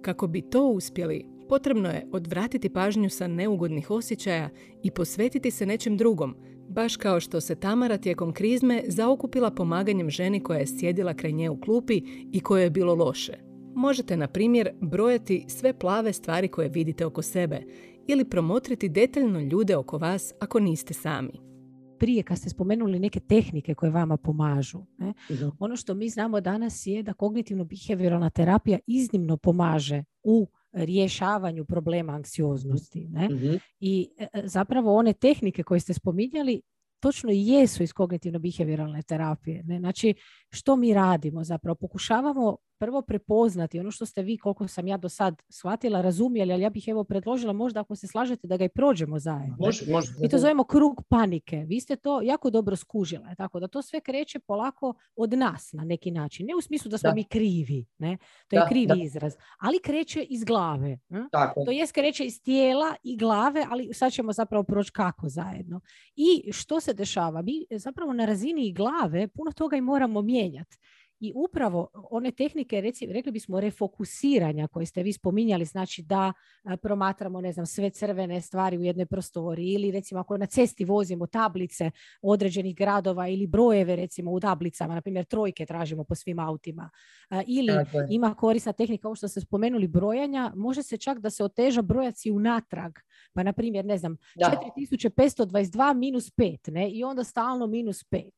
Kako 0.03 0.27
bi 0.27 0.51
to 0.51 0.67
uspjeli, 0.67 1.38
potrebno 1.49 1.89
je 1.89 2.07
odvratiti 2.13 2.69
pažnju 2.69 3.11
sa 3.11 3.27
neugodnih 3.29 3.91
osjećaja 3.91 4.51
i 4.83 4.91
posvetiti 4.91 5.51
se 5.51 5.67
nečem 5.67 5.97
drugom, 5.97 6.35
baš 6.69 6.97
kao 6.97 7.21
što 7.21 7.41
se 7.41 7.55
Tamara 7.55 7.99
tijekom 7.99 8.33
krizme 8.33 8.83
zaokupila 8.87 9.51
pomaganjem 9.51 10.11
ženi 10.11 10.43
koja 10.43 10.59
je 10.59 10.67
sjedila 10.67 11.15
kraj 11.15 11.33
nje 11.33 11.51
u 11.51 11.61
klupi 11.61 12.03
i 12.33 12.41
koje 12.41 12.63
je 12.63 12.71
bilo 12.71 12.95
loše. 12.95 13.33
Možete, 13.75 14.17
na 14.17 14.29
primjer, 14.29 14.71
brojati 14.81 15.45
sve 15.49 15.79
plave 15.79 16.13
stvari 16.13 16.49
koje 16.49 16.69
vidite 16.69 17.07
oko 17.07 17.23
sebe 17.23 17.63
ili 18.07 18.25
promotriti 18.25 18.89
detaljno 18.89 19.41
ljude 19.41 19.77
oko 19.77 19.99
vas 19.99 20.33
ako 20.41 20.61
niste 20.61 20.95
sami 20.95 21.49
prije 21.99 22.23
kad 22.23 22.39
ste 22.39 22.51
spomenuli 22.51 22.99
neke 22.99 23.21
tehnike 23.21 23.75
koje 23.75 23.91
vama 23.91 24.17
pomažu. 24.17 24.79
Ne? 24.99 25.13
Ono 25.59 25.77
što 25.77 25.95
mi 25.95 26.09
znamo 26.09 26.41
danas 26.41 26.87
je 26.87 27.03
da 27.03 27.13
kognitivno-behavioralna 27.13 28.31
terapija 28.31 28.79
iznimno 28.87 29.37
pomaže 29.37 30.05
u 30.23 30.47
rješavanju 30.85 31.65
problema 31.65 32.13
anksioznosti. 32.13 33.07
Ne? 33.11 33.29
Mhm. 33.29 33.55
I 33.81 34.09
e, 34.19 34.27
e, 34.33 34.43
zapravo 34.45 34.95
one 34.95 35.13
tehnike 35.13 35.63
koje 35.63 35.81
ste 35.81 35.95
spominjali 35.95 36.63
točno 37.01 37.33
i 37.33 37.47
jesu 37.47 37.83
iz 37.83 37.93
kognitivno-behavioralne 37.93 39.03
terapije. 39.03 39.63
Ne? 39.65 39.79
Znači, 39.79 40.15
što 40.51 40.77
mi 40.77 40.95
radimo? 40.95 41.45
Zapravo 41.45 41.75
pokušavamo 41.75 42.57
prvo 42.79 43.03
prepoznati 43.03 43.81
ono 43.81 43.91
što 43.91 44.07
ste 44.07 44.23
vi, 44.23 44.39
koliko 44.39 44.69
sam 44.69 44.87
ja 44.87 44.97
do 44.97 45.09
sad 45.09 45.43
shvatila, 45.49 46.01
razumjeli, 46.01 46.53
ali 46.53 46.63
ja 46.63 46.71
bih 46.71 46.89
evo 46.89 47.05
predložila 47.05 47.53
možda 47.53 47.81
ako 47.81 47.97
se 47.97 48.07
slažete 48.07 48.47
da 48.47 48.57
ga 48.57 48.65
i 48.65 48.69
prođemo 48.69 49.19
zajedno. 49.19 49.57
Može, 49.59 49.93
može. 49.93 50.13
Mi 50.21 50.29
to 50.29 50.39
zovemo 50.39 50.65
krug 50.65 51.03
panike. 51.09 51.57
Vi 51.57 51.81
ste 51.81 51.97
to 51.97 52.23
jako 52.23 52.51
dobro 52.51 52.77
skužile, 52.77 53.35
tako 53.37 53.61
da 53.61 53.69
to 53.69 53.83
sve 53.83 54.01
kreće 54.01 54.39
polako 54.39 54.95
od 55.17 55.33
nas 55.33 55.73
na 55.73 55.85
neki 55.85 56.11
način. 56.11 56.47
Ne 56.47 56.55
u 56.55 56.61
smislu 56.61 56.89
da 56.89 56.99
smo 56.99 57.13
mi 57.15 57.25
krivi, 57.25 57.87
ne? 57.99 58.19
to 58.49 58.57
je 58.57 58.63
krivi 58.69 59.03
izraz, 59.05 59.33
ali 59.59 59.79
kreće 59.79 60.23
iz 60.23 60.45
glave. 60.45 60.99
Tako. 61.33 61.65
To 61.65 61.71
jest 61.71 61.93
kreće 61.93 62.25
iz 62.25 62.43
tijela 62.43 62.95
i 63.03 63.17
glave, 63.17 63.67
ali 63.71 63.95
sad 63.95 64.13
ćemo 64.13 64.33
zapravo 64.33 64.65
proći 64.65 64.93
kako 64.93 65.29
zajedno. 65.29 65.81
I 66.17 66.53
što 66.53 66.81
se 66.81 66.95
dešava? 66.95 67.43
Mi 67.43 67.67
zapravo 67.71 68.13
na 68.13 68.25
razini 68.25 68.73
glave 68.73 69.29
puno 69.29 69.53
toga 69.53 69.77
i 69.77 69.81
moramo 69.81 70.23
mijenjati. 70.23 70.79
I 71.21 71.33
upravo 71.35 71.89
one 72.11 72.31
tehnike, 72.31 72.81
reci, 72.81 73.07
rekli 73.07 73.33
bismo, 73.33 73.61
refokusiranja 73.61 74.67
koje 74.67 74.87
ste 74.87 75.03
vi 75.03 75.13
spominjali, 75.13 75.65
znači 75.65 76.03
da 76.03 76.33
promatramo, 76.83 77.41
ne 77.41 77.53
znam, 77.53 77.67
sve 77.67 77.91
crvene 77.91 78.41
stvari 78.41 78.79
u 78.79 78.83
jednoj 78.83 79.07
prostori 79.07 79.73
ili 79.73 79.91
recimo 79.91 80.21
ako 80.21 80.37
na 80.37 80.47
cesti 80.47 80.85
vozimo 80.85 81.27
tablice 81.27 81.91
određenih 82.23 82.77
gradova 82.77 83.29
ili 83.29 83.47
brojeve 83.47 83.97
recimo 83.97 84.31
u 84.33 84.41
tablicama, 84.41 84.95
na 84.95 85.01
primjer 85.01 85.25
trojke 85.25 85.67
tražimo 85.67 86.05
po 86.05 86.15
svim 86.15 86.39
autima. 86.39 86.91
ili 87.47 87.73
ima 88.11 88.35
korisna 88.35 88.73
tehnika, 88.73 89.09
ovo 89.09 89.15
što 89.15 89.29
ste 89.29 89.41
spomenuli, 89.41 89.89
brojanja, 89.89 90.53
može 90.57 90.83
se 90.83 90.97
čak 90.97 91.19
da 91.19 91.31
se 91.31 91.45
oteža 91.45 91.83
brojaci 91.83 92.31
unatrag. 92.31 92.93
Pa 93.33 93.43
na 93.43 93.53
primjer, 93.53 93.85
ne 93.85 93.99
znam, 93.99 94.17
da. 94.37 94.61
4522 94.77 95.95
minus 95.95 96.31
5, 96.31 96.71
ne? 96.71 96.91
I 96.91 97.05
onda 97.05 97.25
stalno 97.25 97.67
minus 97.67 98.05
5. 98.05 98.31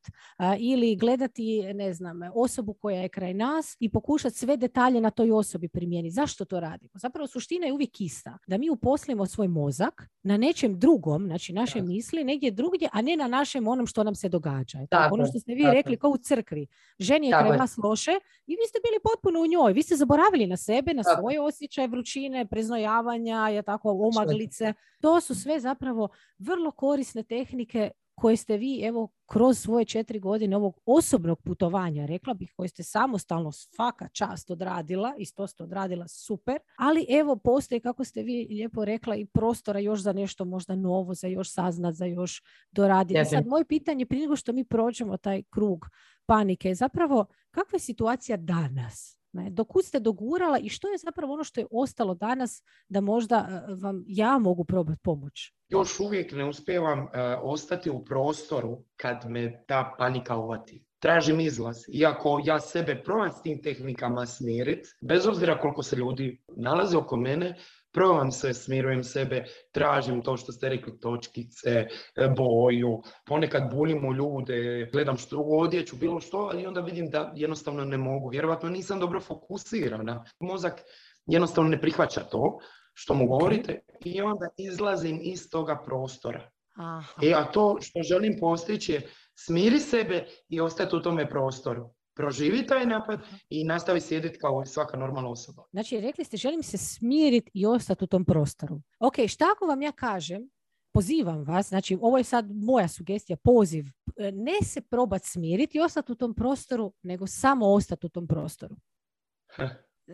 ili 0.59 0.95
gledati, 0.95 1.73
ne 1.73 1.93
znam, 1.93 2.19
osobu 2.33 2.70
koja 2.73 3.01
je 3.01 3.09
kraj 3.09 3.33
nas 3.33 3.77
i 3.79 3.89
pokušati 3.89 4.35
sve 4.35 4.57
detalje 4.57 5.01
na 5.01 5.09
toj 5.09 5.31
osobi 5.31 5.67
primijeniti. 5.67 6.13
Zašto 6.13 6.45
to 6.45 6.59
radimo? 6.59 6.91
Zapravo 6.93 7.27
suština 7.27 7.65
je 7.65 7.73
uvijek 7.73 8.01
ista. 8.01 8.37
Da 8.47 8.57
mi 8.57 8.69
uposlimo 8.69 9.25
svoj 9.25 9.47
mozak 9.47 10.09
na 10.23 10.37
nečem 10.37 10.79
drugom, 10.79 11.25
znači 11.25 11.53
naše 11.53 11.81
misli, 11.81 12.23
negdje 12.23 12.51
drugdje, 12.51 12.89
a 12.91 13.01
ne 13.01 13.17
na 13.17 13.27
našem 13.27 13.67
onom 13.67 13.87
što 13.87 14.03
nam 14.03 14.15
se 14.15 14.29
događa. 14.29 14.77
Tako, 14.89 15.15
ono 15.15 15.25
što 15.25 15.39
ste 15.39 15.53
vi 15.53 15.63
rekli 15.63 15.97
kao 15.97 16.11
u 16.11 16.17
crkvi. 16.17 16.67
Ženi 16.99 17.27
je 17.27 17.31
kraj 17.31 17.57
vas 17.57 17.77
loše 17.83 18.11
i 18.47 18.51
vi 18.51 18.67
ste 18.69 18.79
bili 18.87 18.99
potpuno 19.03 19.41
u 19.41 19.47
njoj. 19.47 19.73
Vi 19.73 19.83
ste 19.83 19.95
zaboravili 19.95 20.47
na 20.47 20.57
sebe, 20.57 20.93
na 20.93 21.03
svoje 21.03 21.41
osjećaje 21.41 21.87
vrućine, 21.87 22.45
preznojavanja, 22.45 23.49
je 23.49 23.61
tako, 23.61 24.11
omaglice. 24.13 24.73
To 25.01 25.21
su 25.21 25.35
sve 25.35 25.59
zapravo 25.59 26.09
vrlo 26.37 26.71
korisne 26.71 27.23
tehnike 27.23 27.91
koje 28.21 28.37
ste 28.37 28.57
vi 28.57 28.81
evo 28.83 29.09
kroz 29.25 29.59
svoje 29.59 29.85
četiri 29.85 30.19
godine 30.19 30.57
ovog 30.57 30.79
osobnog 30.85 31.41
putovanja, 31.41 32.05
rekla 32.05 32.33
bih, 32.33 32.53
koje 32.55 32.69
ste 32.69 32.83
samostalno 32.83 33.51
svaka 33.51 34.07
čast 34.07 34.51
odradila 34.51 35.13
i 35.17 35.25
to 35.35 35.47
ste 35.47 35.63
odradila 35.63 36.07
super, 36.07 36.59
ali 36.77 37.05
evo 37.09 37.35
postoji, 37.35 37.81
kako 37.81 38.03
ste 38.03 38.23
vi 38.23 38.47
lijepo 38.49 38.85
rekla, 38.85 39.15
i 39.15 39.25
prostora 39.25 39.79
još 39.79 39.99
za 40.01 40.13
nešto 40.13 40.45
možda 40.45 40.75
novo, 40.75 41.13
za 41.13 41.27
još 41.27 41.53
saznat, 41.53 41.95
za 41.95 42.05
još 42.05 42.41
doraditi. 42.71 43.25
Sad, 43.25 43.47
moje 43.47 43.65
pitanje, 43.65 44.05
prije 44.05 44.21
nego 44.21 44.35
što 44.35 44.53
mi 44.53 44.63
prođemo 44.63 45.17
taj 45.17 45.43
krug 45.49 45.85
panike, 46.25 46.67
je 46.67 46.75
zapravo 46.75 47.25
kakva 47.51 47.75
je 47.75 47.79
situacija 47.79 48.37
danas? 48.37 49.20
Ne? 49.33 49.49
Dokud 49.49 49.85
ste 49.85 49.99
dogurala 49.99 50.59
i 50.59 50.69
što 50.69 50.87
je 50.87 50.97
zapravo 50.97 51.33
ono 51.33 51.43
što 51.43 51.59
je 51.59 51.67
ostalo 51.71 52.13
danas 52.15 52.63
da 52.89 53.01
možda 53.01 53.47
e, 53.49 53.73
vam 53.75 54.03
ja 54.07 54.37
mogu 54.37 54.65
probati 54.65 54.99
pomoć? 55.03 55.53
Još 55.69 55.99
uvijek 55.99 56.31
ne 56.31 56.45
uspijevam 56.45 56.99
uh, 56.99 57.09
ostati 57.41 57.89
u 57.89 58.05
prostoru 58.05 58.83
kad 58.95 59.29
me 59.29 59.63
ta 59.67 59.95
panika 59.97 60.37
uvati. 60.37 60.83
Tražim 60.99 61.39
izlaz. 61.39 61.77
Iako 61.93 62.41
ja 62.45 62.59
sebe 62.59 63.03
probam 63.03 63.31
s 63.31 63.41
tim 63.41 63.61
tehnikama 63.61 64.25
smiriti, 64.25 64.89
bez 65.01 65.27
obzira 65.27 65.59
koliko 65.59 65.83
se 65.83 65.95
ljudi 65.95 66.43
nalaze 66.55 66.97
oko 66.97 67.17
mene, 67.17 67.55
Provam 67.93 68.31
se, 68.31 68.53
smirujem 68.53 69.03
sebe, 69.03 69.43
tražim 69.71 70.21
to 70.21 70.37
što 70.37 70.51
ste 70.51 70.69
rekli, 70.69 70.99
točkice, 70.99 71.87
e, 72.15 72.27
boju, 72.37 73.01
ponekad 73.25 73.71
bulim 73.71 74.05
u 74.05 74.13
ljude, 74.13 74.89
gledam 74.93 75.17
što 75.17 75.37
odjeću, 75.39 75.95
bilo 75.95 76.21
što, 76.21 76.37
ali 76.37 76.65
onda 76.65 76.81
vidim 76.81 77.09
da 77.09 77.33
jednostavno 77.35 77.85
ne 77.85 77.97
mogu. 77.97 78.29
Vjerovatno 78.29 78.69
nisam 78.69 78.99
dobro 78.99 79.19
fokusirana. 79.19 80.23
Mozak 80.39 80.81
jednostavno 81.25 81.69
ne 81.69 81.81
prihvaća 81.81 82.21
to 82.21 82.59
što 82.93 83.13
mu 83.13 83.27
govorite 83.27 83.79
i 84.05 84.21
onda 84.21 84.47
izlazim 84.57 85.19
iz 85.21 85.49
toga 85.49 85.81
prostora. 85.85 86.49
Aha. 86.75 87.21
E, 87.23 87.33
a 87.33 87.51
to 87.51 87.77
što 87.81 88.03
želim 88.03 88.37
postići 88.39 88.91
je 88.91 89.09
smiri 89.35 89.79
sebe 89.79 90.25
i 90.49 90.61
ostati 90.61 90.95
u 90.95 91.01
tome 91.01 91.29
prostoru. 91.29 91.89
Proživi 92.13 92.65
taj 92.67 92.85
napad 92.85 93.19
i 93.49 93.63
nastavi 93.63 94.01
sjediti 94.01 94.39
kao 94.39 94.65
svaka 94.65 94.97
normalna 94.97 95.29
osoba. 95.29 95.63
Znači, 95.71 96.01
rekli 96.01 96.23
ste, 96.23 96.37
želim 96.37 96.63
se 96.63 96.77
smiriti 96.77 97.51
i 97.53 97.65
ostati 97.65 98.03
u 98.03 98.07
tom 98.07 98.25
prostoru. 98.25 98.81
Ok, 98.99 99.15
šta 99.27 99.45
ako 99.55 99.65
vam 99.65 99.81
ja 99.81 99.91
kažem, 99.91 100.49
pozivam 100.93 101.43
vas, 101.43 101.69
znači 101.69 101.97
ovo 102.01 102.17
je 102.17 102.23
sad 102.23 102.45
moja 102.51 102.87
sugestija, 102.87 103.37
poziv, 103.43 103.85
e, 104.17 104.31
ne 104.31 104.65
se 104.65 104.81
probati 104.81 105.29
smiriti 105.29 105.77
i 105.77 105.81
ostati 105.81 106.11
u 106.11 106.15
tom 106.15 106.35
prostoru, 106.35 106.93
nego 107.01 107.27
samo 107.27 107.73
ostati 107.73 108.05
u 108.05 108.09
tom 108.09 108.27
prostoru. 108.27 108.75